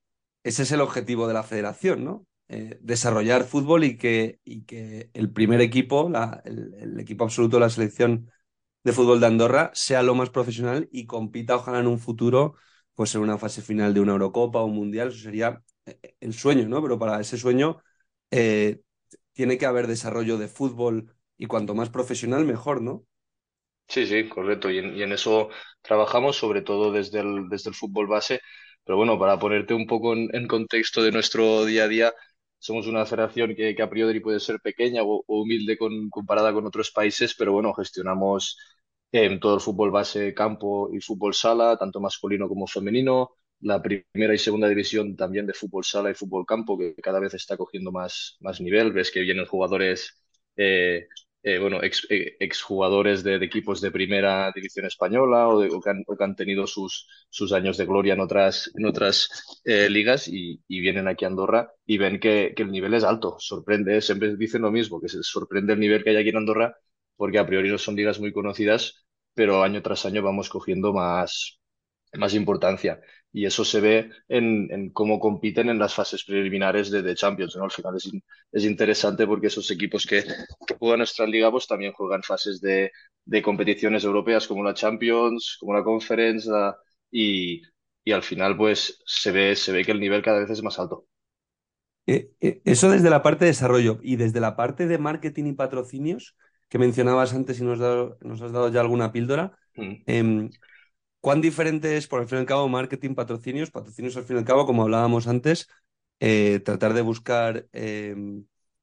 Ese 0.45 0.63
es 0.65 0.73
el 0.73 0.81
objetivo 0.83 1.27
de 1.29 1.35
la 1.35 1.43
federación, 1.43 2.05
¿no? 2.05 2.27
Eh, 2.51 2.79
desarrollar 2.81 3.45
fútbol 3.45 3.85
y 3.85 3.99
que, 3.99 4.41
y 4.43 4.65
que 4.65 5.11
el 5.13 5.31
primer 5.31 5.61
equipo, 5.61 6.11
el, 6.45 6.99
equipo 6.99 7.25
absoluto 7.25 7.57
de 7.59 7.61
la 7.61 7.69
selección 7.69 8.31
de 8.85 8.93
fútbol 8.95 9.21
de 9.21 9.27
Andorra, 9.27 9.71
sea 9.75 10.03
lo 10.03 10.15
más 10.15 10.31
profesional 10.31 10.89
y 10.91 11.05
compita, 11.05 11.57
ojalá 11.57 11.81
en 11.81 11.87
un 11.87 11.99
futuro, 11.99 12.55
pues 12.95 13.15
en 13.15 13.21
una 13.21 13.37
fase 13.37 13.61
final 13.61 13.93
de 13.93 14.01
una 14.01 14.13
Eurocopa 14.13 14.61
o 14.61 14.65
un 14.65 14.77
Mundial. 14.77 15.09
Eso 15.09 15.19
sería 15.19 15.63
eh, 15.85 16.15
el 16.21 16.33
sueño, 16.33 16.67
¿no? 16.69 16.81
Pero 16.81 16.99
para 16.99 17.21
ese 17.21 17.37
sueño 17.37 17.83
eh, 18.31 18.81
tiene 19.35 19.59
que 19.59 19.67
haber 19.67 19.87
desarrollo 19.87 20.39
de 20.39 20.49
fútbol 20.49 21.15
y 21.37 21.47
cuanto 21.47 21.75
más 21.75 21.91
profesional, 21.91 22.47
mejor, 22.47 22.81
¿no? 22.81 23.05
Sí, 23.89 24.07
sí, 24.07 24.27
correcto. 24.27 24.71
Y 24.71 24.79
en, 24.79 25.13
eso 25.13 25.51
trabajamos, 25.83 26.37
sobre 26.37 26.63
todo 26.63 26.93
desde 26.93 27.21
el, 27.21 27.51
desde 27.51 27.69
el 27.69 27.77
fútbol 27.77 28.07
base. 28.07 28.41
Pero 28.85 28.97
bueno, 28.97 29.19
para 29.19 29.39
ponerte 29.39 29.75
un 29.75 29.87
poco 29.87 30.15
en 30.15 30.49
contexto 30.49 31.03
de 31.03 31.13
nuestro 31.13 31.67
día 31.67 31.85
a 31.85 31.89
día, 31.89 32.15
somos 32.59 32.87
una 32.87 33.07
federación 33.07 33.55
que, 33.55 33.77
a 33.83 33.91
priori 33.91 34.21
puede 34.21 34.41
ser 34.41 34.61
pequeña 34.61 35.03
o, 35.03 35.25
o 35.27 35.43
humilde 35.43 35.77
con, 35.79 36.11
comparada 36.11 36.53
con 36.53 36.67
otros 36.67 36.91
países, 36.91 37.35
pero 37.37 37.53
bueno, 37.53 37.73
gestionamos 37.75 38.59
eh, 39.13 39.39
todo 39.41 39.55
el 39.55 39.61
fútbol 39.61 39.91
base, 39.91 40.35
campo 40.35 40.91
y 40.93 41.01
fútbol 41.01 41.35
sala, 41.35 41.77
tanto 41.77 42.01
masculino 42.01 42.49
como 42.49 42.67
femenino. 42.67 43.31
La 43.61 43.83
primera 43.83 44.35
y 44.35 44.39
segunda 44.39 44.69
división 44.69 45.17
también 45.17 45.47
de 45.47 45.53
fútbol 45.55 45.85
sala 45.85 46.11
y 46.11 46.15
fútbol 46.15 46.47
campo, 46.47 46.79
que 46.79 46.95
cada 46.97 47.19
vez 47.21 47.35
está 47.35 47.57
cogiendo 47.57 47.91
más, 47.93 48.37
más 48.41 48.61
nivel. 48.61 48.93
Ves 48.93 49.11
que 49.11 49.21
vienen 49.21 49.47
jugadores. 49.47 50.23
eh, 50.57 51.09
eh, 51.49 51.59
bueno, 51.59 51.83
ex, 51.83 52.07
eh, 52.11 52.37
exjugadores 52.41 53.23
de, 53.25 53.37
equipos 53.37 53.81
de 53.81 53.91
primera 53.91 54.53
división 54.55 54.85
española 54.87 55.49
o, 55.49 55.81
que 55.81 56.25
han, 56.25 56.37
tenido 56.37 56.67
sus, 56.67 57.07
años 57.53 57.77
de 57.79 57.87
gloria 57.87 58.15
en 58.15 58.21
otras, 58.21 58.71
eh, 59.65 59.89
ligas 59.89 60.29
y, 60.29 60.61
vienen 60.69 61.09
aquí 61.09 61.25
a 61.25 61.29
Andorra 61.29 61.73
y 61.87 61.99
ven 61.99 62.21
que, 62.21 62.53
que 62.55 62.63
el 62.65 62.71
nivel 62.71 62.95
es 62.95 63.05
alto. 63.05 63.37
Sorprende, 63.39 64.01
siempre 64.03 64.37
dicen 64.37 64.63
lo 64.63 64.71
mismo, 64.71 65.01
que 65.01 65.09
se 65.09 65.23
sorprende 65.23 65.73
el 65.73 65.81
nivel 65.81 66.05
que 66.05 66.11
hay 66.11 66.17
aquí 66.17 66.29
en 66.31 66.37
Andorra 66.37 66.77
porque 67.17 67.39
a 67.39 67.47
priori 67.47 67.71
no 67.71 67.79
son 67.79 67.97
ligas 67.97 68.21
muy 68.21 68.33
conocidas, 68.33 69.07
pero 69.35 69.63
año 69.63 69.83
tras 69.83 70.07
año 70.07 70.23
vamos 70.23 70.49
cogiendo 70.51 70.93
más, 70.93 71.59
más 72.15 72.35
importancia. 72.35 73.01
Y 73.33 73.45
eso 73.47 73.65
se 73.65 73.81
ve 73.81 74.11
en, 74.29 74.69
en 74.73 74.91
cómo 74.91 75.21
compiten 75.21 75.69
en 75.69 75.79
las 75.79 75.95
fases 75.95 76.25
preliminares 76.25 76.91
de, 76.91 77.03
de 77.03 77.15
Champions, 77.15 77.57
¿no? 77.57 77.65
Al 77.65 77.71
final 77.71 77.97
es, 77.97 78.11
es 78.53 78.65
interesante 78.65 79.27
porque 79.27 79.49
esos 79.49 79.71
equipos 79.71 80.07
que, 80.07 80.25
que 80.67 80.75
juegan 80.79 80.99
nuestra 80.99 81.27
liga 81.27 81.51
pues 81.51 81.67
también 81.67 81.93
juegan 81.93 82.23
fases 82.23 82.61
de, 82.61 82.91
de 83.25 83.43
competiciones 83.43 84.05
europeas 84.05 84.47
como 84.49 84.65
la 84.65 84.75
Champions, 84.75 85.57
como 85.61 85.75
la 85.75 85.85
Conference, 85.85 86.51
la- 86.51 86.77
y, 87.11 87.63
y 88.05 88.13
al 88.13 88.23
final 88.23 88.57
pues 88.57 89.03
se 89.07 89.31
ve, 89.33 89.57
se 89.57 89.73
ve 89.73 89.85
que 89.85 89.93
el 89.93 90.01
nivel 90.01 90.23
cada 90.23 90.41
vez 90.41 90.51
es 90.51 90.63
más 90.63 90.79
alto. 90.79 91.07
Eh, 92.07 92.31
eh, 92.41 92.63
eso 92.65 92.91
desde 92.91 93.11
la 93.11 93.23
parte 93.23 93.45
de 93.45 93.51
desarrollo 93.51 93.99
y 94.03 94.17
desde 94.17 94.41
la 94.41 94.57
parte 94.57 94.87
de 94.87 94.99
marketing 94.99 95.45
y 95.47 95.53
patrocinios 95.53 96.37
que 96.69 96.79
mencionabas 96.79 97.35
antes 97.35 97.61
y 97.61 97.65
nos, 97.65 97.75
has 97.75 97.81
dado- 97.81 98.19
nos 98.23 98.41
has 98.43 98.53
dado 98.53 98.69
ya 98.71 98.81
alguna 98.81 99.13
píldora. 99.13 99.59
Mm. 99.77 100.05
em, 100.07 100.51
¿Cuán 101.21 101.41
diferente 101.41 101.97
es, 101.97 102.07
por 102.07 102.21
al 102.21 102.29
fin 102.29 102.39
y 102.39 102.41
al 102.43 102.47
cabo, 102.47 102.69
marketing, 102.69 103.15
patrocinios? 103.15 103.71
Patrocinios, 103.71 104.17
al 104.17 104.25
fin 104.25 104.37
y 104.37 104.39
al 104.41 104.45
cabo, 104.45 104.67
como 104.67 104.83
hablábamos 104.83 105.27
antes, 105.27 105.69
eh, 106.21 106.61
tratar 106.65 106.95
de 106.95 107.03
buscar, 107.03 107.67
eh, 107.73 108.15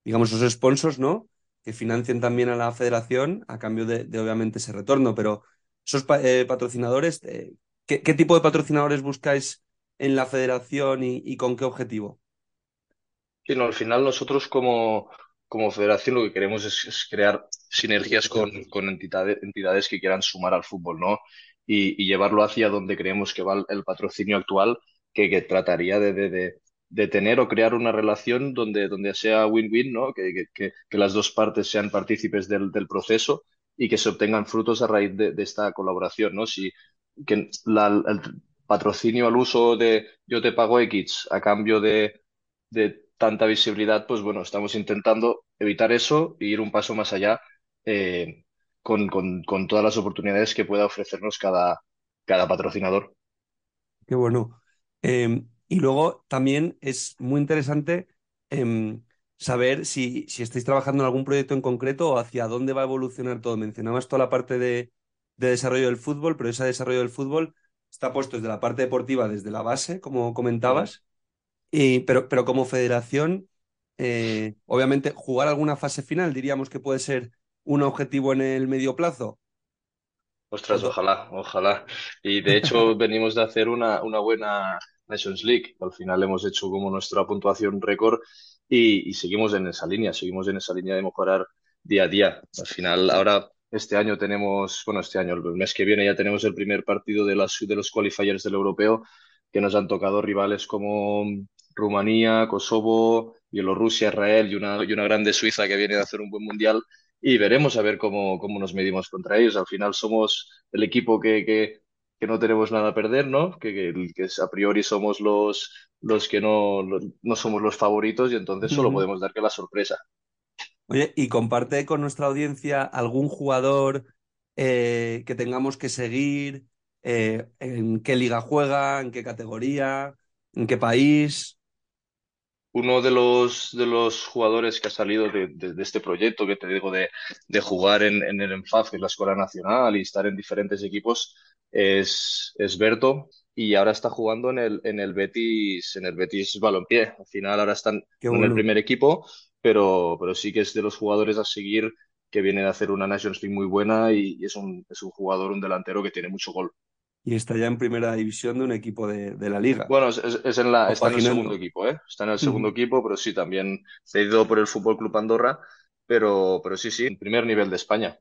digamos, 0.03 0.31
esos 0.31 0.51
sponsors, 0.53 0.99
¿no? 0.99 1.29
Que 1.63 1.73
financien 1.73 2.19
también 2.21 2.49
a 2.49 2.55
la 2.55 2.71
federación 2.71 3.45
a 3.47 3.57
cambio 3.59 3.85
de, 3.85 4.03
de, 4.05 4.19
obviamente, 4.19 4.59
ese 4.59 4.73
retorno. 4.73 5.15
Pero 5.15 5.43
esos 5.85 6.03
pa- 6.03 6.21
eh, 6.21 6.45
patrocinadores, 6.45 7.23
eh, 7.23 7.53
¿qué, 7.85 8.01
qué 8.03 8.13
tipo 8.13 8.35
de 8.35 8.41
patrocinadores 8.41 9.01
buscáis 9.01 9.63
en 9.97 10.15
la 10.15 10.25
federación 10.25 11.03
y, 11.03 11.21
y 11.25 11.37
con 11.37 11.55
qué 11.55 11.63
objetivo? 11.65 12.19
Sí, 13.43 13.55
no, 13.55 13.65
al 13.65 13.73
final 13.73 14.03
nosotros 14.03 14.47
como, 14.47 15.09
como 15.47 15.69
federación 15.71 16.15
lo 16.15 16.23
que 16.23 16.33
queremos 16.33 16.65
es, 16.65 16.85
es 16.85 17.07
crear 17.09 17.47
sinergias 17.69 18.27
con, 18.27 18.49
con 18.65 18.89
entidades, 18.89 19.37
entidades 19.43 19.87
que 19.87 19.99
quieran 19.99 20.21
sumar 20.23 20.53
al 20.53 20.63
fútbol, 20.63 20.99
¿no? 20.99 21.19
Y, 21.65 22.01
y 22.01 22.07
llevarlo 22.07 22.43
hacia 22.43 22.69
donde 22.69 22.97
creemos 22.97 23.33
que 23.33 23.41
va 23.43 23.65
el, 23.69 23.83
patrocinio 23.83 24.37
actual, 24.37 24.77
que, 25.13 25.29
que 25.29 25.41
trataría 25.41 25.99
de, 25.99 26.13
de, 26.13 26.29
de, 26.29 26.53
de 26.89 27.07
tener 27.07 27.39
o 27.39 27.47
crear 27.47 27.73
una 27.73 27.91
relación 27.91 28.53
donde, 28.53 28.87
donde 28.87 29.13
sea 29.15 29.47
win-win, 29.47 29.91
¿no? 29.93 30.13
Que, 30.13 30.33
que, 30.53 30.71
que, 30.89 30.97
las 30.97 31.13
dos 31.13 31.31
partes 31.31 31.67
sean 31.69 31.89
partícipes 31.89 32.47
del, 32.47 32.71
del 32.71 32.87
proceso 32.87 33.43
y 33.77 33.89
que 33.89 33.97
se 33.97 34.09
obtengan 34.09 34.45
frutos 34.45 34.81
a 34.81 34.87
raíz 34.87 35.15
de, 35.17 35.31
de 35.33 35.43
esta 35.43 35.71
colaboración, 35.73 36.35
¿no? 36.35 36.45
Si 36.47 36.71
que 37.25 37.49
la, 37.65 37.87
el 38.07 38.21
patrocinio 38.65 39.27
al 39.27 39.35
uso 39.37 39.77
de 39.77 40.07
yo 40.25 40.41
te 40.41 40.51
pago 40.51 40.79
X 40.81 41.27
a 41.31 41.41
cambio 41.41 41.79
de 41.79 42.21
de 42.69 43.05
tanta 43.17 43.45
visibilidad, 43.45 44.07
pues 44.07 44.21
bueno, 44.21 44.41
estamos 44.41 44.75
intentando 44.75 45.45
evitar 45.59 45.91
eso 45.91 46.35
e 46.39 46.45
ir 46.47 46.59
un 46.61 46.71
paso 46.71 46.95
más 46.95 47.13
allá 47.13 47.39
eh, 47.85 48.44
con, 48.87 49.01
con- 49.09 49.43
con 49.43 49.67
todas 49.69 49.83
las 49.85 49.97
oportunidades 49.97 50.55
que 50.55 50.65
pueda 50.65 50.85
ofrecernos 50.91 51.37
cada, 51.39 51.81
cada 52.25 52.47
patrocinador. 52.47 53.03
Qué 54.07 54.15
bueno. 54.15 54.61
Em, 55.01 55.47
y 55.67 55.79
luego 55.79 56.25
también 56.27 56.77
es 56.81 57.15
muy 57.19 57.41
interesante 57.41 58.07
em, 58.49 59.03
saber 59.37 59.85
si, 59.85 60.25
si 60.29 60.43
estáis 60.43 60.65
trabajando 60.65 61.03
en 61.03 61.05
algún 61.07 61.25
proyecto 61.25 61.53
en 61.53 61.61
concreto 61.61 62.11
o 62.11 62.17
hacia 62.19 62.47
dónde 62.47 62.73
va 62.73 62.81
a 62.81 62.83
evolucionar 62.85 63.41
todo. 63.41 63.57
Mencionabas 63.57 64.07
toda 64.07 64.19
la 64.25 64.29
parte 64.29 64.59
de, 64.59 64.91
de 65.37 65.49
desarrollo 65.49 65.87
del 65.87 65.97
fútbol, 65.97 66.37
pero 66.37 66.49
ese 66.49 66.63
desarrollo 66.65 66.99
del 66.99 67.09
fútbol 67.09 67.55
está 67.91 68.13
puesto 68.13 68.37
desde 68.37 68.49
la 68.49 68.59
parte 68.59 68.83
deportiva, 68.83 69.27
desde 69.27 69.51
la 69.51 69.61
base, 69.61 69.99
como 70.01 70.33
comentabas, 70.33 71.03
Y, 71.71 72.01
pero, 72.01 72.29
pero 72.29 72.45
como 72.45 72.65
federación, 72.65 73.49
eh, 73.97 74.55
obviamente, 74.65 75.11
jugar 75.15 75.47
alguna 75.47 75.75
fase 75.75 76.01
final, 76.03 76.33
diríamos 76.33 76.69
que 76.69 76.79
puede 76.79 76.99
ser 76.99 77.31
un 77.65 77.83
objetivo 77.83 78.33
en 78.33 78.41
el 78.41 78.67
medio 78.67 78.95
plazo. 78.95 79.39
Ostras, 80.49 80.83
ojalá, 80.83 81.27
ojalá. 81.31 81.85
Y 82.23 82.41
de 82.41 82.57
hecho 82.57 82.95
venimos 82.95 83.35
de 83.35 83.43
hacer 83.43 83.67
una, 83.67 84.01
una 84.03 84.19
buena 84.19 84.79
Nations 85.07 85.43
League. 85.43 85.75
Al 85.81 85.91
final 85.91 86.23
hemos 86.23 86.45
hecho 86.45 86.69
como 86.69 86.89
nuestra 86.89 87.25
puntuación 87.25 87.81
récord 87.81 88.19
y, 88.69 89.09
y 89.09 89.13
seguimos 89.13 89.53
en 89.53 89.67
esa 89.67 89.87
línea, 89.87 90.13
seguimos 90.13 90.47
en 90.47 90.57
esa 90.57 90.73
línea 90.73 90.95
de 90.95 91.01
mejorar 91.03 91.45
día 91.83 92.03
a 92.03 92.07
día. 92.07 92.41
Al 92.57 92.67
final, 92.67 93.09
ahora 93.09 93.49
este 93.71 93.97
año 93.97 94.17
tenemos, 94.17 94.83
bueno, 94.85 95.01
este 95.01 95.19
año, 95.19 95.33
el 95.33 95.41
mes 95.55 95.73
que 95.73 95.83
viene 95.85 96.05
ya 96.05 96.15
tenemos 96.15 96.43
el 96.45 96.53
primer 96.55 96.83
partido 96.85 97.25
de, 97.25 97.35
las, 97.35 97.57
de 97.59 97.75
los 97.75 97.91
qualifiers 97.91 98.43
del 98.43 98.53
europeo 98.53 99.03
que 99.51 99.61
nos 99.61 99.75
han 99.75 99.87
tocado 99.87 100.21
rivales 100.21 100.67
como 100.67 101.25
Rumanía, 101.75 102.47
Kosovo, 102.47 103.35
Bielorrusia, 103.49 104.09
Israel 104.09 104.51
y 104.51 104.55
una, 104.55 104.83
y 104.83 104.93
una 104.93 105.03
grande 105.03 105.33
Suiza 105.33 105.67
que 105.67 105.75
viene 105.75 105.95
de 105.95 106.01
hacer 106.01 106.21
un 106.21 106.29
buen 106.29 106.43
mundial 106.43 106.81
y 107.27 107.37
veremos 107.39 107.75
a 107.77 107.81
ver 107.81 107.97
cómo, 107.97 108.37
cómo 108.39 108.59
nos 108.59 108.73
medimos 108.75 109.09
contra 109.09 109.37
ellos. 109.39 109.57
Al 109.57 109.65
final 109.65 109.93
somos 109.95 110.51
el 110.71 110.83
equipo 110.83 111.19
que, 111.19 111.43
que, 111.45 111.81
que 112.19 112.27
no 112.27 112.37
tenemos 112.39 112.71
nada 112.71 112.89
a 112.89 112.93
perder, 112.93 113.27
¿no? 113.27 113.57
Que, 113.59 113.73
que, 113.73 114.13
que 114.15 114.27
a 114.43 114.47
priori 114.51 114.83
somos 114.83 115.19
los, 115.21 115.71
los 116.01 116.29
que 116.29 116.39
no, 116.41 116.83
no 116.83 117.35
somos 117.35 117.61
los 117.63 117.77
favoritos 117.77 118.31
y 118.31 118.35
entonces 118.35 118.71
solo 118.71 118.91
podemos 118.91 119.19
dar 119.21 119.33
que 119.33 119.41
la 119.41 119.49
sorpresa. 119.49 119.97
Oye, 120.87 121.13
y 121.15 121.29
comparte 121.29 121.85
con 121.85 122.01
nuestra 122.01 122.27
audiencia 122.27 122.83
algún 122.83 123.27
jugador 123.29 124.05
eh, 124.55 125.23
que 125.25 125.35
tengamos 125.35 125.77
que 125.77 125.89
seguir, 125.89 126.65
eh, 127.03 127.47
en 127.59 128.01
qué 128.01 128.15
liga 128.15 128.41
juega, 128.41 129.01
en 129.01 129.11
qué 129.11 129.23
categoría, 129.23 130.15
en 130.53 130.67
qué 130.67 130.77
país. 130.77 131.54
Uno 132.75 133.01
de 133.01 133.09
los, 133.11 133.69
de 133.77 133.85
los 133.85 134.25
jugadores 134.27 134.81
que 134.81 134.89
ha 134.89 134.91
salido 134.91 135.29
de, 135.29 135.47
de, 135.55 135.73
de 135.73 135.83
este 135.83 136.01
proyecto, 136.01 136.45
que 136.45 136.57
te 136.57 136.67
digo, 136.67 136.91
de, 136.91 137.09
de 137.47 137.61
jugar 137.61 138.03
en, 138.03 138.21
en 138.23 138.41
el 138.41 138.51
ENFAF, 138.51 138.89
que 138.89 138.97
es 138.97 139.01
la 139.01 139.07
Escuela 139.07 139.33
Nacional, 139.35 139.95
y 139.95 140.01
estar 140.01 140.27
en 140.27 140.35
diferentes 140.35 140.83
equipos, 140.83 141.35
es, 141.71 142.53
es 142.57 142.77
Berto. 142.77 143.29
Y 143.55 143.75
ahora 143.75 143.91
está 143.91 144.09
jugando 144.09 144.49
en 144.49 144.59
el, 144.59 144.81
en 144.83 144.99
el 144.99 145.13
Betis, 145.13 145.95
en 145.95 146.05
el 146.05 146.15
Betis 146.15 146.59
Balompié. 146.59 147.13
Al 147.17 147.25
final 147.27 147.59
ahora 147.61 147.73
están 147.73 148.03
en 148.29 148.43
el 148.43 148.51
primer 148.51 148.77
equipo, 148.77 149.25
pero, 149.61 150.17
pero 150.19 150.35
sí 150.35 150.51
que 150.51 150.59
es 150.61 150.73
de 150.73 150.81
los 150.81 150.97
jugadores 150.97 151.37
a 151.37 151.45
seguir 151.45 151.93
que 152.29 152.41
viene 152.41 152.61
de 152.61 152.67
hacer 152.67 152.91
una 152.91 153.07
Nations 153.07 153.41
League 153.41 153.55
muy 153.55 153.65
buena 153.67 154.11
y, 154.11 154.35
y 154.39 154.45
es 154.45 154.55
un, 154.57 154.85
es 154.89 155.01
un 155.01 155.11
jugador, 155.11 155.51
un 155.51 155.61
delantero 155.61 156.03
que 156.03 156.11
tiene 156.11 156.27
mucho 156.29 156.51
gol. 156.51 156.71
Y 157.25 157.35
está 157.35 157.57
ya 157.57 157.67
en 157.67 157.77
primera 157.77 158.13
división 158.15 158.57
de 158.59 158.65
un 158.65 158.71
equipo 158.71 159.07
de, 159.07 159.31
de 159.35 159.49
la 159.49 159.59
liga. 159.59 159.87
Bueno, 159.87 160.09
es, 160.09 160.17
es- 160.19 160.57
en 160.57 160.71
la, 160.71 160.91
está 160.91 161.09
en 161.09 161.15
el 161.15 161.21
segundo 161.21 161.55
equipo, 161.55 161.87
¿eh? 161.87 161.99
Está 162.07 162.23
en 162.25 162.31
el 162.31 162.39
segundo 162.39 162.69
equipo, 162.69 163.03
pero 163.03 163.17
sí, 163.17 163.33
también 163.33 163.83
cedido 164.03 164.47
por 164.47 164.59
el 164.59 164.67
Fútbol 164.67 164.97
Club 164.97 165.15
Andorra, 165.17 165.59
pero, 166.05 166.61
pero 166.63 166.77
sí, 166.77 166.91
sí, 166.91 167.07
en 167.07 167.17
primer 167.17 167.45
nivel 167.45 167.69
de 167.69 167.75
España. 167.77 168.19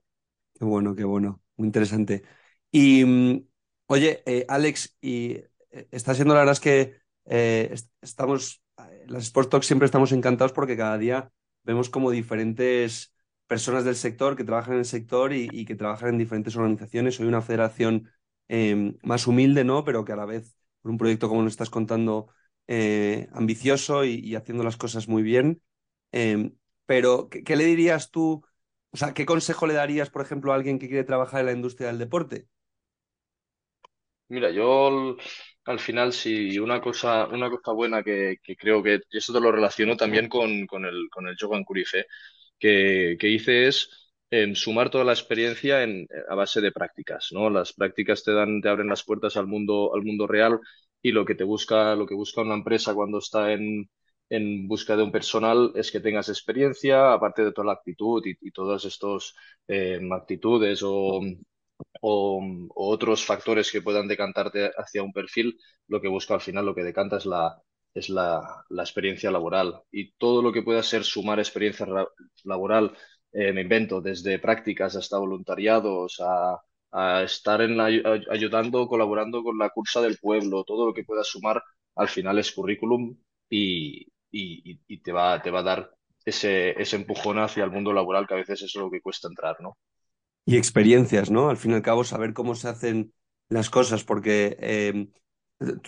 Qué 0.54 0.64
bueno, 0.64 0.94
qué 0.94 1.04
bueno, 1.04 1.42
muy 1.56 1.66
interesante. 1.66 2.22
Y 2.70 3.04
mm, 3.04 3.46
oye, 3.86 4.22
eh, 4.26 4.46
Alex, 4.48 4.96
y 5.00 5.32
eh, 5.70 5.88
está 5.90 6.14
siendo 6.14 6.34
la 6.34 6.40
verdad 6.40 6.52
es 6.54 6.60
que 6.60 6.96
eh, 7.26 7.68
est- 7.72 7.90
estamos, 8.00 8.62
las 9.06 9.24
Sport 9.24 9.50
Talks 9.50 9.66
siempre 9.66 9.86
estamos 9.86 10.12
encantados 10.12 10.52
porque 10.52 10.76
cada 10.76 10.96
día 10.98 11.32
vemos 11.64 11.90
como 11.90 12.10
diferentes 12.10 13.12
personas 13.46 13.84
del 13.84 13.96
sector 13.96 14.36
que 14.36 14.44
trabajan 14.44 14.74
en 14.74 14.78
el 14.80 14.84
sector 14.86 15.32
y, 15.32 15.48
y 15.52 15.64
que 15.64 15.74
trabajan 15.74 16.10
en 16.10 16.18
diferentes 16.18 16.56
organizaciones. 16.56 17.16
Soy 17.16 17.26
una 17.26 17.42
federación 17.42 18.10
eh, 18.48 18.94
más 19.02 19.26
humilde, 19.26 19.64
¿no? 19.64 19.84
Pero 19.84 20.04
que 20.04 20.12
a 20.12 20.16
la 20.16 20.26
vez, 20.26 20.56
por 20.82 20.90
un 20.90 20.98
proyecto 20.98 21.28
como 21.28 21.42
nos 21.42 21.52
estás 21.52 21.70
contando, 21.70 22.28
eh, 22.66 23.28
ambicioso 23.32 24.04
y, 24.04 24.34
haciendo 24.34 24.64
las 24.64 24.76
cosas 24.76 25.08
muy 25.08 25.22
bien. 25.22 25.62
Eh, 26.12 26.52
pero, 26.86 27.28
¿qué, 27.28 27.56
le 27.56 27.64
dirías 27.64 28.10
tú? 28.10 28.44
O 28.90 28.96
sea, 28.96 29.14
¿qué 29.14 29.26
consejo 29.26 29.66
le 29.66 29.74
darías, 29.74 30.10
por 30.10 30.22
ejemplo, 30.22 30.52
a 30.52 30.56
alguien 30.56 30.78
que 30.78 30.88
quiere 30.88 31.04
trabajar 31.04 31.40
en 31.40 31.46
la 31.46 31.52
industria 31.52 31.88
del 31.88 31.98
deporte? 31.98 32.46
Mira, 34.28 34.50
yo 34.50 34.86
al 34.86 35.16
al 35.64 35.78
final 35.78 36.12
sí, 36.12 36.58
una 36.58 36.80
cosa, 36.80 37.26
una 37.26 37.48
cosa 37.50 37.72
buena 37.72 38.02
que, 38.02 38.36
creo 38.58 38.82
que 38.82 39.00
y 39.10 39.18
eso 39.18 39.32
te 39.32 39.40
lo 39.40 39.50
relaciono 39.50 39.96
también 39.96 40.28
con, 40.28 40.66
con 40.66 40.84
el, 40.84 41.08
con 41.10 41.26
el 41.26 41.36
¿eh? 41.94 42.06
que, 42.58 43.16
que 43.18 43.28
hice 43.28 43.68
es 43.68 44.03
em, 44.30 44.54
sumar 44.54 44.90
toda 44.90 45.04
la 45.04 45.12
experiencia 45.12 45.82
en, 45.82 46.06
a 46.28 46.34
base 46.34 46.60
de 46.60 46.72
prácticas, 46.72 47.28
¿no? 47.32 47.50
Las 47.50 47.72
prácticas 47.72 48.24
te 48.24 48.32
dan, 48.32 48.60
te 48.60 48.68
abren 48.68 48.88
las 48.88 49.04
puertas 49.04 49.36
al 49.36 49.46
mundo, 49.46 49.94
al 49.94 50.02
mundo 50.02 50.26
real 50.26 50.60
y 51.02 51.12
lo 51.12 51.24
que 51.24 51.34
te 51.34 51.44
busca, 51.44 51.94
lo 51.96 52.06
que 52.06 52.14
busca 52.14 52.42
una 52.42 52.54
empresa 52.54 52.94
cuando 52.94 53.18
está 53.18 53.52
en, 53.52 53.88
en 54.30 54.66
busca 54.68 54.96
de 54.96 55.02
un 55.02 55.12
personal 55.12 55.72
es 55.76 55.90
que 55.92 56.00
tengas 56.00 56.28
experiencia, 56.28 57.12
aparte 57.12 57.44
de 57.44 57.52
toda 57.52 57.66
la 57.68 57.72
actitud 57.74 58.22
y, 58.26 58.50
todas 58.50 58.84
estas 58.84 59.34
actitudes 60.12 60.80
o 60.84 61.20
o, 62.02 62.42
otros 62.74 63.24
factores 63.24 63.70
que 63.72 63.82
puedan 63.82 64.08
decantarte 64.08 64.70
hacia 64.76 65.02
un 65.02 65.12
perfil, 65.12 65.58
lo 65.88 66.00
que 66.00 66.08
busca 66.08 66.34
al 66.34 66.40
final, 66.40 66.66
lo 66.66 66.74
que 66.74 66.84
decanta 66.84 67.16
es 67.18 67.26
la, 67.26 67.60
es 67.94 68.08
la, 68.10 68.64
la 68.70 68.82
experiencia 68.82 69.30
laboral. 69.30 69.82
Y 69.90 70.12
todo 70.14 70.42
lo 70.42 70.52
que 70.52 70.62
pueda 70.62 70.82
ser 70.82 71.04
sumar 71.04 71.38
experiencia 71.38 71.86
ra- 71.86 72.08
laboral, 72.44 72.96
eh, 73.34 73.52
me 73.52 73.62
invento, 73.62 74.00
desde 74.00 74.38
prácticas 74.38 74.94
hasta 74.94 75.18
voluntariados, 75.18 76.20
a, 76.20 76.60
estar 77.24 77.60
ayudando, 78.30 78.86
colaborando 78.86 79.42
con 79.42 79.58
la 79.58 79.70
cursa 79.70 80.00
del 80.00 80.16
pueblo, 80.18 80.62
todo 80.62 80.86
lo 80.86 80.94
que 80.94 81.02
pueda 81.02 81.24
sumar, 81.24 81.60
al 81.96 82.08
final 82.08 82.38
es 82.38 82.52
currículum 82.52 83.16
y, 83.50 84.06
te 85.02 85.10
va, 85.10 85.42
te 85.42 85.50
va 85.50 85.58
a 85.58 85.64
dar 85.64 85.90
ese, 86.24 86.80
ese 86.80 86.94
empujón 86.94 87.40
hacia 87.40 87.64
el 87.64 87.72
mundo 87.72 87.92
laboral 87.92 88.28
que 88.28 88.34
a 88.34 88.36
veces 88.36 88.62
es 88.62 88.76
lo 88.76 88.88
que 88.92 89.00
cuesta 89.00 89.26
entrar, 89.26 89.56
¿no? 89.60 89.76
Y 90.46 90.56
experiencias, 90.56 91.32
¿no? 91.32 91.50
Al 91.50 91.56
fin 91.56 91.72
y 91.72 91.74
al 91.74 91.82
cabo, 91.82 92.04
saber 92.04 92.32
cómo 92.32 92.54
se 92.54 92.68
hacen 92.68 93.12
las 93.48 93.70
cosas, 93.70 94.04
porque 94.04 94.56
eh, 94.60 95.08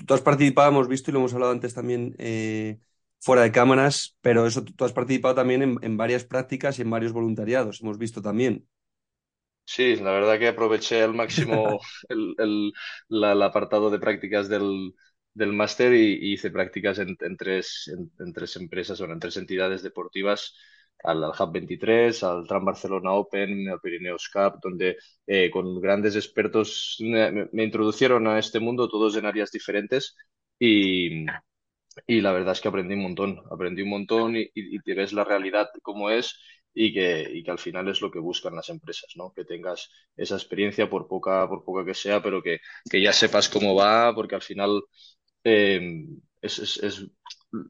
tú 0.04 0.12
has 0.12 0.22
participado, 0.22 0.70
hemos 0.70 0.88
visto 0.88 1.10
y 1.10 1.12
lo 1.12 1.20
hemos 1.20 1.34
hablado 1.34 1.52
antes 1.52 1.72
también 1.72 2.16
eh, 2.18 2.80
fuera 3.20 3.42
de 3.42 3.52
cámaras, 3.52 4.16
pero 4.20 4.46
eso 4.46 4.64
tú, 4.64 4.84
has 4.84 4.92
participado 4.92 5.34
también 5.34 5.62
en, 5.62 5.78
en 5.82 5.96
varias 5.96 6.24
prácticas 6.24 6.78
y 6.78 6.82
en 6.82 6.90
varios 6.90 7.12
voluntariados, 7.12 7.80
hemos 7.82 7.98
visto 7.98 8.22
también. 8.22 8.68
Sí, 9.64 9.96
la 9.96 10.12
verdad 10.12 10.38
que 10.38 10.48
aproveché 10.48 11.02
al 11.02 11.14
máximo 11.14 11.80
el, 12.08 12.34
el- 12.38 12.72
la- 13.08 13.32
el 13.32 13.42
apartado 13.42 13.90
de 13.90 13.98
prácticas 13.98 14.48
del, 14.48 14.94
del 15.34 15.52
máster 15.52 15.92
y, 15.92 16.14
y 16.30 16.32
hice 16.34 16.50
prácticas 16.50 16.98
en, 17.00 17.16
en 17.20 17.36
tres, 17.36 17.88
en, 17.92 18.10
en 18.24 18.32
tres 18.32 18.54
empresas, 18.56 18.98
bueno, 19.00 19.14
en 19.14 19.20
tres 19.20 19.36
entidades 19.36 19.82
deportivas, 19.82 20.54
al, 21.02 21.22
al 21.24 21.32
Hub 21.38 21.52
23, 21.52 22.22
al 22.22 22.46
Tram 22.46 22.64
Barcelona 22.64 23.12
Open, 23.12 23.68
al 23.68 23.80
Pirineos 23.80 24.28
Cup, 24.32 24.60
donde 24.62 24.96
eh, 25.26 25.50
con 25.50 25.80
grandes 25.80 26.14
expertos 26.16 26.96
me- 27.00 27.48
me 27.52 27.64
introducieron 27.64 28.26
a 28.28 28.38
este 28.38 28.60
mundo, 28.60 28.88
todos 28.88 29.16
en 29.16 29.26
áreas 29.26 29.50
diferentes, 29.50 30.16
y, 30.58 31.26
y 32.06 32.20
la 32.20 32.32
verdad 32.32 32.52
es 32.52 32.60
que 32.60 32.68
aprendí 32.68 32.94
un 32.94 33.02
montón, 33.02 33.40
aprendí 33.50 33.82
un 33.82 33.90
montón 33.90 34.36
y, 34.36 34.50
y, 34.54 34.78
ves 34.94 35.12
la 35.12 35.24
realidad 35.24 35.68
como 35.82 36.10
es 36.10 36.38
y 36.74 36.92
que, 36.92 37.28
y 37.32 37.42
que 37.42 37.50
al 37.50 37.58
final 37.58 37.88
es 37.88 38.00
lo 38.02 38.10
que 38.10 38.18
buscan 38.18 38.54
las 38.54 38.68
empresas, 38.68 39.12
¿no? 39.16 39.32
Que 39.32 39.44
tengas 39.44 39.90
esa 40.16 40.34
experiencia 40.36 40.90
por 40.90 41.08
poca, 41.08 41.48
por 41.48 41.64
poca 41.64 41.84
que 41.84 41.94
sea, 41.94 42.22
pero 42.22 42.42
que, 42.42 42.58
que 42.90 43.00
ya 43.02 43.12
sepas 43.12 43.48
cómo 43.48 43.74
va, 43.74 44.14
porque 44.14 44.34
al 44.34 44.42
final 44.42 44.82
eh, 45.44 46.04
es, 46.42 46.58
es, 46.58 46.76
es 46.82 47.06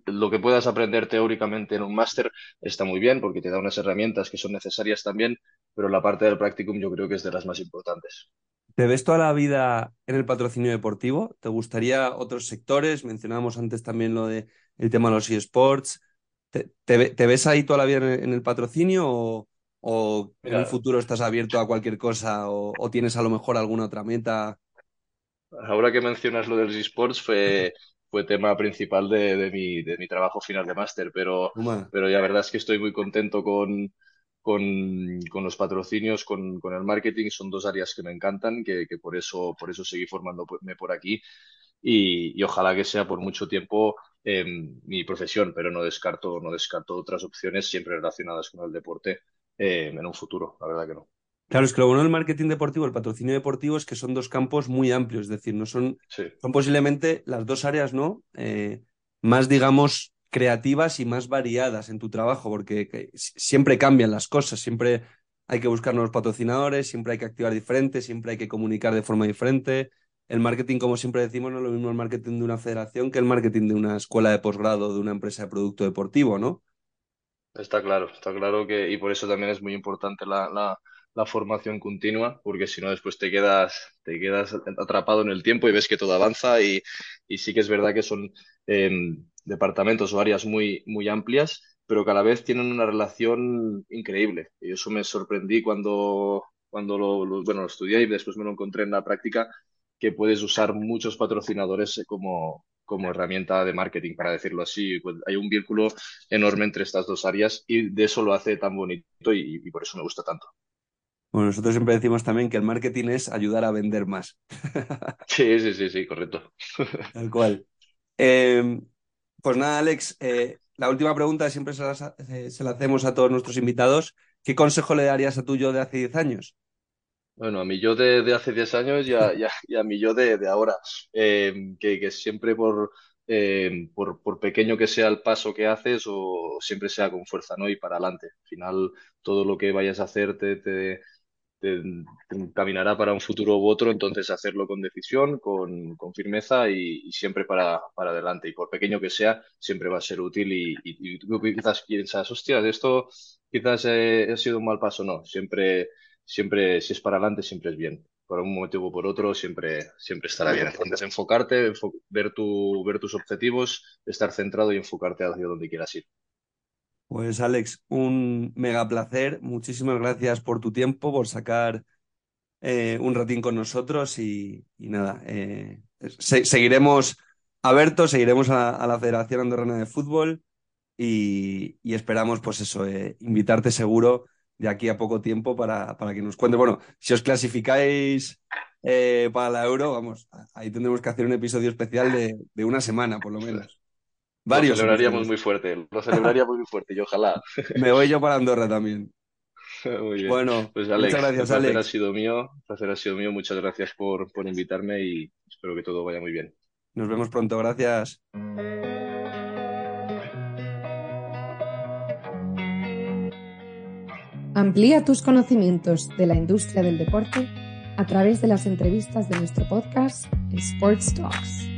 lo 0.07 0.31
que 0.31 0.39
puedas 0.39 0.67
aprender 0.67 1.09
teóricamente 1.09 1.75
en 1.77 1.83
un 1.83 1.95
máster 1.95 2.31
está 2.61 2.85
muy 2.85 2.99
bien 3.01 3.21
porque 3.21 3.41
te 3.43 3.51
da 3.51 3.59
unas 3.59 3.79
herramientas 3.79 4.31
que 4.31 4.39
son 4.39 4.53
necesarias 4.53 5.03
también, 5.03 5.39
pero 5.77 5.89
la 5.91 6.03
parte 6.03 6.25
del 6.27 6.39
practicum 6.39 6.81
yo 6.81 6.91
creo 6.93 7.09
que 7.09 7.17
es 7.17 7.25
de 7.25 7.33
las 7.33 7.47
más 7.47 7.61
importantes. 7.61 8.31
¿Te 8.75 8.87
ves 8.87 9.05
toda 9.05 9.17
la 9.19 9.33
vida 9.33 9.95
en 10.07 10.17
el 10.17 10.27
patrocinio 10.27 10.71
deportivo? 10.71 11.35
¿Te 11.41 11.49
gustaría 11.49 12.15
otros 12.15 12.47
sectores? 12.47 13.05
Mencionábamos 13.05 13.57
antes 13.59 13.83
también 13.83 14.15
lo 14.15 14.27
de 14.27 14.49
el 14.79 14.91
tema 14.91 15.09
de 15.09 15.15
los 15.15 15.31
eSports. 15.31 16.01
¿Te, 16.51 16.71
te 16.85 16.97
ve- 16.99 17.11
te 17.11 17.27
ves 17.27 17.47
ahí 17.47 17.63
toda 17.65 17.79
la 17.79 17.85
vida 17.87 17.99
en 17.99 18.03
el, 18.05 18.23
en 18.25 18.33
el 18.35 18.43
patrocinio 18.43 19.07
o, 19.09 19.49
o 19.81 20.35
en 20.45 20.67
Mira, 20.67 20.67
futuro 20.67 20.99
estás 20.99 21.21
abierto 21.23 21.59
a 21.59 21.67
cualquier 21.67 21.97
cosa 21.99 22.51
o, 22.51 22.75
o 22.79 22.91
tienes 22.91 23.17
a 23.17 23.23
lo 23.23 23.31
mejor 23.31 23.57
alguna 23.57 23.87
otra 23.87 24.05
meta? 24.05 24.59
Ahora 25.69 25.93
que 25.93 26.01
mencionas 26.01 26.49
lo 26.49 26.57
de 26.57 26.65
los 26.67 26.75
esports, 26.75 27.21
fue, 27.23 27.75
fue 28.11 28.25
tema 28.25 28.57
principal 28.57 29.09
de, 29.09 29.37
de 29.37 29.51
mi, 29.51 29.83
de 29.83 29.97
mi 29.99 30.09
trabajo 30.09 30.41
final 30.41 30.67
de 30.67 30.75
máster, 30.75 31.11
pero, 31.15 31.55
pero 31.91 32.09
la 32.09 32.21
verdad 32.21 32.41
es 32.41 32.51
que 32.51 32.59
estoy 32.59 32.79
muy 32.79 32.93
contento 32.93 33.43
con, 33.43 33.93
con, 34.47 35.21
con 35.33 35.43
los 35.45 35.57
patrocinios, 35.57 36.25
con, 36.25 36.61
con 36.61 36.73
el 36.75 36.85
marketing. 36.85 37.31
Son 37.31 37.51
dos 37.51 37.67
áreas 37.67 37.95
que 37.95 38.03
me 38.05 38.13
encantan, 38.13 38.63
que, 38.65 38.87
que 38.89 38.99
por 38.99 39.17
eso, 39.17 39.57
por 39.59 39.71
eso 39.71 39.85
seguí 39.85 40.07
formándome 40.07 40.77
por 40.77 40.93
aquí 40.93 41.21
y, 41.83 42.39
y 42.39 42.43
ojalá 42.45 42.75
que 42.77 42.85
sea 42.85 43.07
por 43.09 43.21
mucho 43.21 43.49
tiempo 43.49 43.97
eh, 44.25 44.45
mi 44.93 45.05
profesión, 45.05 45.53
pero 45.55 45.71
no 45.71 45.83
descarto, 45.83 46.41
no 46.41 46.51
descarto 46.53 46.97
otras 46.97 47.25
opciones 47.25 47.69
siempre 47.69 47.97
relacionadas 47.97 48.51
con 48.51 48.65
el 48.67 48.73
deporte 48.73 49.21
eh, 49.59 49.89
en 49.99 50.07
un 50.07 50.15
futuro, 50.15 50.57
la 50.61 50.67
verdad 50.69 50.87
que 50.89 50.95
no. 50.95 51.09
Claro, 51.49 51.65
es 51.67 51.73
que 51.73 51.81
lo 51.81 51.87
bueno 51.87 52.03
del 52.03 52.11
marketing 52.11 52.49
deportivo, 52.49 52.87
el 52.87 52.93
patrocinio 52.93 53.33
deportivo, 53.35 53.77
es 53.77 53.87
que 53.87 53.95
son 53.95 54.15
dos 54.15 54.29
campos 54.29 54.69
muy 54.69 54.91
amplios, 54.91 55.23
es 55.25 55.29
decir, 55.29 55.55
no 55.55 55.65
son, 55.67 55.99
Sí. 56.09 56.25
son 56.39 56.51
posiblemente 56.53 57.23
las 57.27 57.47
dos 57.47 57.65
áreas, 57.65 57.95
¿no? 57.95 58.25
Eh, 58.35 58.83
más, 59.23 59.49
digamos, 59.49 60.13
creativas 60.37 61.01
y 61.01 61.07
más 61.07 61.29
variadas 61.29 61.89
en 61.89 61.99
tu 61.99 62.11
trabajo, 62.11 62.51
porque 62.51 63.11
siempre 63.15 63.79
cambian 63.79 64.11
las 64.11 64.29
cosas, 64.29 64.61
siempre 64.61 65.03
hay 65.49 65.61
que 65.61 65.69
buscar 65.69 65.95
nuevos 65.95 66.11
patrocinadores, 66.13 66.89
siempre 66.89 67.13
hay 67.15 67.19
que 67.19 67.25
activar 67.25 67.55
diferente, 67.55 68.03
siempre 68.03 68.33
hay 68.33 68.39
que 68.39 68.47
comunicar 68.49 68.95
de 68.95 69.03
forma 69.03 69.27
diferente. 69.27 69.91
El 70.29 70.41
marketing, 70.41 70.79
como 70.79 70.99
siempre 70.99 71.23
decimos, 71.23 71.53
no 71.53 71.59
es 71.59 71.65
lo 71.65 71.71
mismo 71.71 71.89
el 71.89 71.95
marketing 71.97 72.39
de 72.39 72.45
una 72.45 72.59
federación 72.59 73.11
que 73.11 73.19
el 73.19 73.25
marketing 73.25 73.69
de 73.69 73.75
una 73.75 73.97
escuela 73.97 74.31
de 74.31 74.39
posgrado, 74.41 74.93
de 74.93 75.01
una 75.01 75.13
empresa 75.13 75.45
de 75.45 75.49
producto 75.49 75.85
deportivo, 75.85 76.39
¿no? 76.39 76.63
Está 77.55 77.83
claro, 77.83 78.11
está 78.13 78.35
claro 78.35 78.67
que, 78.67 78.91
y 78.91 78.99
por 78.99 79.11
eso 79.13 79.27
también 79.27 79.51
es 79.51 79.63
muy 79.63 79.73
importante 79.73 80.27
la, 80.27 80.51
la, 80.51 80.79
la 81.15 81.25
formación 81.27 81.81
continua, 81.81 82.39
porque 82.45 82.67
si 82.67 82.83
no 82.83 82.91
después 82.91 83.17
te 83.19 83.31
quedas, 83.31 83.75
te 84.03 84.21
quedas 84.21 84.55
atrapado 84.79 85.23
en 85.23 85.31
el 85.31 85.43
tiempo 85.43 85.67
y 85.69 85.73
ves 85.73 85.89
que 85.89 85.97
todo 85.97 86.13
avanza 86.13 86.61
y, 86.61 86.83
y 87.27 87.39
sí 87.39 87.55
que 87.55 87.61
es 87.61 87.69
verdad 87.69 87.95
que 87.95 88.03
son 88.03 88.31
em, 88.67 89.27
departamentos 89.47 90.13
o 90.15 90.21
áreas 90.21 90.47
muy, 90.47 90.85
muy 90.87 91.09
amplias, 91.09 91.63
pero 91.87 92.05
que 92.05 92.13
a 92.13 92.15
la 92.15 92.23
vez 92.23 92.45
tienen 92.45 92.73
una 92.73 92.87
relación 92.87 93.87
increíble. 93.91 94.51
Y 94.61 94.73
eso 94.73 94.91
me 94.91 95.05
sorprendí 95.05 95.63
cuando, 95.63 96.45
cuando 96.71 96.99
lo, 96.99 97.45
bueno, 97.45 97.63
lo 97.63 97.69
estudié 97.69 98.03
y 98.03 98.07
después 98.07 98.37
me 98.39 98.45
lo 98.45 98.53
encontré 98.53 98.85
en 98.85 98.93
la 98.93 99.05
práctica, 99.05 99.49
que 99.99 100.13
puedes 100.13 100.43
usar 100.43 100.75
muchos 100.75 101.17
patrocinadores 101.17 102.03
como, 102.07 102.67
como 102.85 103.11
herramienta 103.11 103.65
de 103.65 103.73
marketing, 103.75 104.17
para 104.17 104.33
decirlo 104.33 104.63
así. 104.63 105.01
Pues 105.01 105.17
hay 105.27 105.37
un 105.37 105.49
vínculo 105.49 105.89
enorme 106.31 106.65
entre 106.67 106.83
estas 106.85 107.07
dos 107.07 107.25
áreas 107.25 107.65
y 107.67 107.91
de 107.91 108.05
eso 108.05 108.23
lo 108.23 108.35
hace 108.35 108.57
tan 108.59 108.77
bonito 108.77 109.33
y, 109.33 109.63
y 109.65 109.71
por 109.71 109.83
eso 109.85 109.97
me 109.99 110.03
gusta 110.05 110.23
tanto. 110.25 110.47
Bueno, 111.33 111.49
nosotros 111.49 111.75
siempre 111.75 111.95
decimos 111.95 112.25
también 112.25 112.49
que 112.51 112.57
el 112.57 112.63
marketing 112.63 113.09
es 113.11 113.29
ayudar 113.29 113.65
a 113.65 113.71
vender 113.71 114.07
más. 114.07 114.39
Sí, 115.29 115.59
sí, 115.61 115.75
sí, 115.75 115.89
sí, 115.91 116.07
correcto. 116.07 116.53
Tal 117.13 117.31
cual. 117.31 117.67
Eh, 118.19 118.81
pues 119.47 119.57
nada, 119.57 119.79
Alex, 119.79 120.17
eh, 120.19 120.59
la 120.77 120.91
última 120.91 121.15
pregunta 121.15 121.49
siempre 121.51 121.73
se 121.73 121.85
la, 121.85 122.17
eh, 122.31 122.51
se 122.51 122.65
la, 122.65 122.71
hacemos 122.71 123.05
a 123.05 123.15
todos 123.15 123.31
nuestros 123.31 123.57
invitados. 123.57 124.13
¿Qué 124.43 124.57
consejo 124.57 124.97
le 124.97 125.05
darías 125.05 125.39
a 125.39 125.45
tu 125.45 125.55
yo 125.55 125.73
de 125.73 125.81
hace 125.81 125.99
10 125.99 126.17
años? 126.17 126.57
Bueno, 127.37 127.61
a 127.61 127.65
mi 127.65 127.79
yo 127.79 127.95
de, 127.95 128.35
hace 128.35 128.53
10 128.53 128.75
años 128.75 129.07
y 129.07 129.15
a, 129.15 129.35
y 129.35 129.85
mi 129.85 130.01
yo 130.01 130.15
de, 130.15 130.37
ahora, 130.49 130.75
eh, 131.13 131.77
que, 131.79 132.11
siempre 132.11 132.57
por, 132.57 132.91
eh, 133.29 133.89
por, 133.95 134.41
pequeño 134.41 134.77
que 134.77 134.89
sea 134.89 135.07
el 135.07 135.23
paso 135.23 135.55
que 135.55 135.69
haces 135.69 136.03
o 136.09 136.59
siempre 136.59 136.89
sea 136.89 137.09
con 137.09 137.25
fuerza, 137.25 137.55
¿no? 137.57 137.69
Y 137.69 137.77
para 137.77 137.99
adelante. 137.99 138.27
Al 138.27 138.49
final, 138.49 138.91
todo 139.23 139.45
lo 139.45 139.57
que 139.57 139.71
vayas 139.71 140.01
a 140.01 140.05
hacer 140.07 140.37
te, 140.39 141.01
te, 141.61 141.83
te 142.29 142.53
caminará 142.55 142.97
para 142.97 143.13
un 143.13 143.21
futuro 143.21 143.57
u 143.59 143.69
otro, 143.69 143.91
entonces 143.91 144.31
hacerlo 144.31 144.67
con 144.67 144.81
decisión, 144.83 145.39
con, 145.39 145.97
con 145.97 146.13
firmeza 146.15 146.69
y, 146.71 147.03
y, 147.07 147.13
siempre 147.13 147.45
para, 147.45 147.81
para 147.95 148.11
adelante. 148.11 148.49
Y 148.49 148.53
por 148.53 148.71
pequeño 148.71 149.01
que 149.01 149.11
sea, 149.11 149.43
siempre 149.59 149.89
va 149.89 149.99
a 149.99 150.01
ser 150.01 150.21
útil 150.21 150.53
y, 150.53 150.73
y, 150.85 151.15
y 151.17 151.19
tú 151.19 151.41
quizás 151.41 151.83
piensas, 151.87 152.31
hostia, 152.31 152.61
de 152.63 152.71
esto 152.71 153.09
quizás 153.51 153.85
eh, 153.87 154.29
ha 154.33 154.37
sido 154.37 154.59
un 154.59 154.65
mal 154.65 154.79
paso. 154.79 155.05
No, 155.05 155.25
siempre, 155.25 155.89
siempre, 156.25 156.81
si 156.81 156.93
es 156.93 157.01
para 157.01 157.17
adelante, 157.17 157.43
siempre 157.43 157.71
es 157.71 157.77
bien. 157.77 158.07
Por 158.27 158.41
un 158.41 158.55
motivo 158.55 158.89
o 158.89 158.93
por 158.93 159.07
otro, 159.07 159.35
siempre, 159.35 159.81
siempre 159.99 160.29
estará 160.29 160.53
bien. 160.53 160.67
Entonces, 160.69 161.01
enfocarte, 161.03 161.67
enfo 161.67 161.93
ver, 162.09 162.33
tu, 162.33 162.85
ver 162.85 162.99
tus 162.99 163.15
objetivos, 163.15 164.01
estar 164.05 164.33
centrado 164.33 164.73
y 164.73 164.77
enfocarte 164.79 165.25
hacia 165.25 165.47
donde 165.47 165.69
quieras 165.69 165.95
ir. 165.95 166.05
Pues 167.09 167.41
Alex, 167.41 167.83
un 167.89 168.53
mega 168.57 168.89
placer. 168.89 169.41
Muchísimas 169.41 169.99
gracias 169.99 170.41
por 170.41 170.61
tu 170.61 170.73
tiempo, 170.73 171.13
por 171.13 171.29
sacar 171.29 171.85
eh, 172.61 172.99
un 173.01 173.15
ratín 173.15 173.41
con 173.41 173.55
nosotros 173.55 174.19
y, 174.19 174.67
nada, 174.79 175.23
eh, 175.27 175.83
se 176.19 176.45
seguiremos 176.45 177.17
a 177.63 178.09
seguiremos 178.09 178.51
a, 178.51 178.87
la 178.87 178.99
Federación 178.99 179.41
Andorrana 179.41 179.77
de 179.77 179.87
Fútbol 179.87 180.43
y, 180.97 181.79
esperamos, 181.85 182.41
pues 182.41 182.61
eso, 182.61 182.87
eh, 182.87 183.17
invitarte 183.21 183.71
seguro 183.71 184.27
de 184.59 184.69
aquí 184.69 184.89
a 184.89 184.97
poco 184.97 185.21
tiempo 185.21 185.57
para, 185.57 185.97
para 185.97 186.15
que 186.15 186.23
nos 186.23 186.37
cuente. 186.37 186.57
Bueno, 186.57 186.81
si 186.99 187.15
os 187.15 187.23
clasificáis 187.23 188.41
eh, 188.83 189.31
para 189.33 189.51
la 189.51 189.65
Euro, 189.65 189.93
vamos, 189.93 190.29
ahí 190.55 190.71
tendremos 190.71 191.01
que 191.01 191.09
hacer 191.09 191.27
un 191.27 191.33
episodio 191.33 191.69
especial 191.69 192.13
de 192.55 192.65
una 192.65 192.81
semana, 192.81 193.19
por 193.21 193.33
lo 193.33 193.41
menos. 193.41 193.81
Varios. 194.47 194.79
Lo 194.79 194.83
celebraríamos 194.83 195.27
muy 195.27 195.37
fuerte, 195.37 195.87
lo 195.91 196.03
celebraríamos 196.03 196.57
muy 196.57 196.67
fuerte 196.67 196.95
y 196.95 197.01
ojalá. 197.01 197.43
Me 197.81 197.91
voy 197.91 198.09
yo 198.09 198.21
para 198.21 198.37
Andorra 198.37 198.69
también. 198.69 199.13
Muy 199.85 200.19
bien. 200.19 200.29
Bueno, 200.29 200.71
pues 200.73 200.89
Alex, 200.89 201.15
muchas 201.15 201.21
gracias, 201.21 201.51
el 201.51 201.57
placer 201.57 201.71
Alex. 201.71 201.77
ha 201.77 201.83
sido 201.91 202.13
mío, 202.13 202.41
el 202.41 202.63
placer 202.67 202.91
ha 202.91 202.97
sido 202.97 203.17
mío. 203.17 203.33
Muchas 203.33 203.57
gracias 203.57 203.93
por, 203.97 204.31
por 204.33 204.47
invitarme 204.47 205.01
y 205.03 205.33
espero 205.47 205.75
que 205.75 205.83
todo 205.83 206.05
vaya 206.05 206.21
muy 206.21 206.31
bien. 206.31 206.55
Nos 206.95 207.09
vemos 207.09 207.29
pronto, 207.29 207.59
gracias. 207.59 208.23
Amplía 214.55 215.05
tus 215.05 215.21
conocimientos 215.21 216.09
de 216.17 216.27
la 216.27 216.37
industria 216.37 216.83
del 216.83 216.97
deporte 216.97 217.49
a 217.97 218.07
través 218.07 218.41
de 218.41 218.47
las 218.47 218.67
entrevistas 218.67 219.29
de 219.29 219.39
nuestro 219.39 219.69
podcast 219.69 220.27
Sports 220.53 221.13
Talks. 221.15 221.76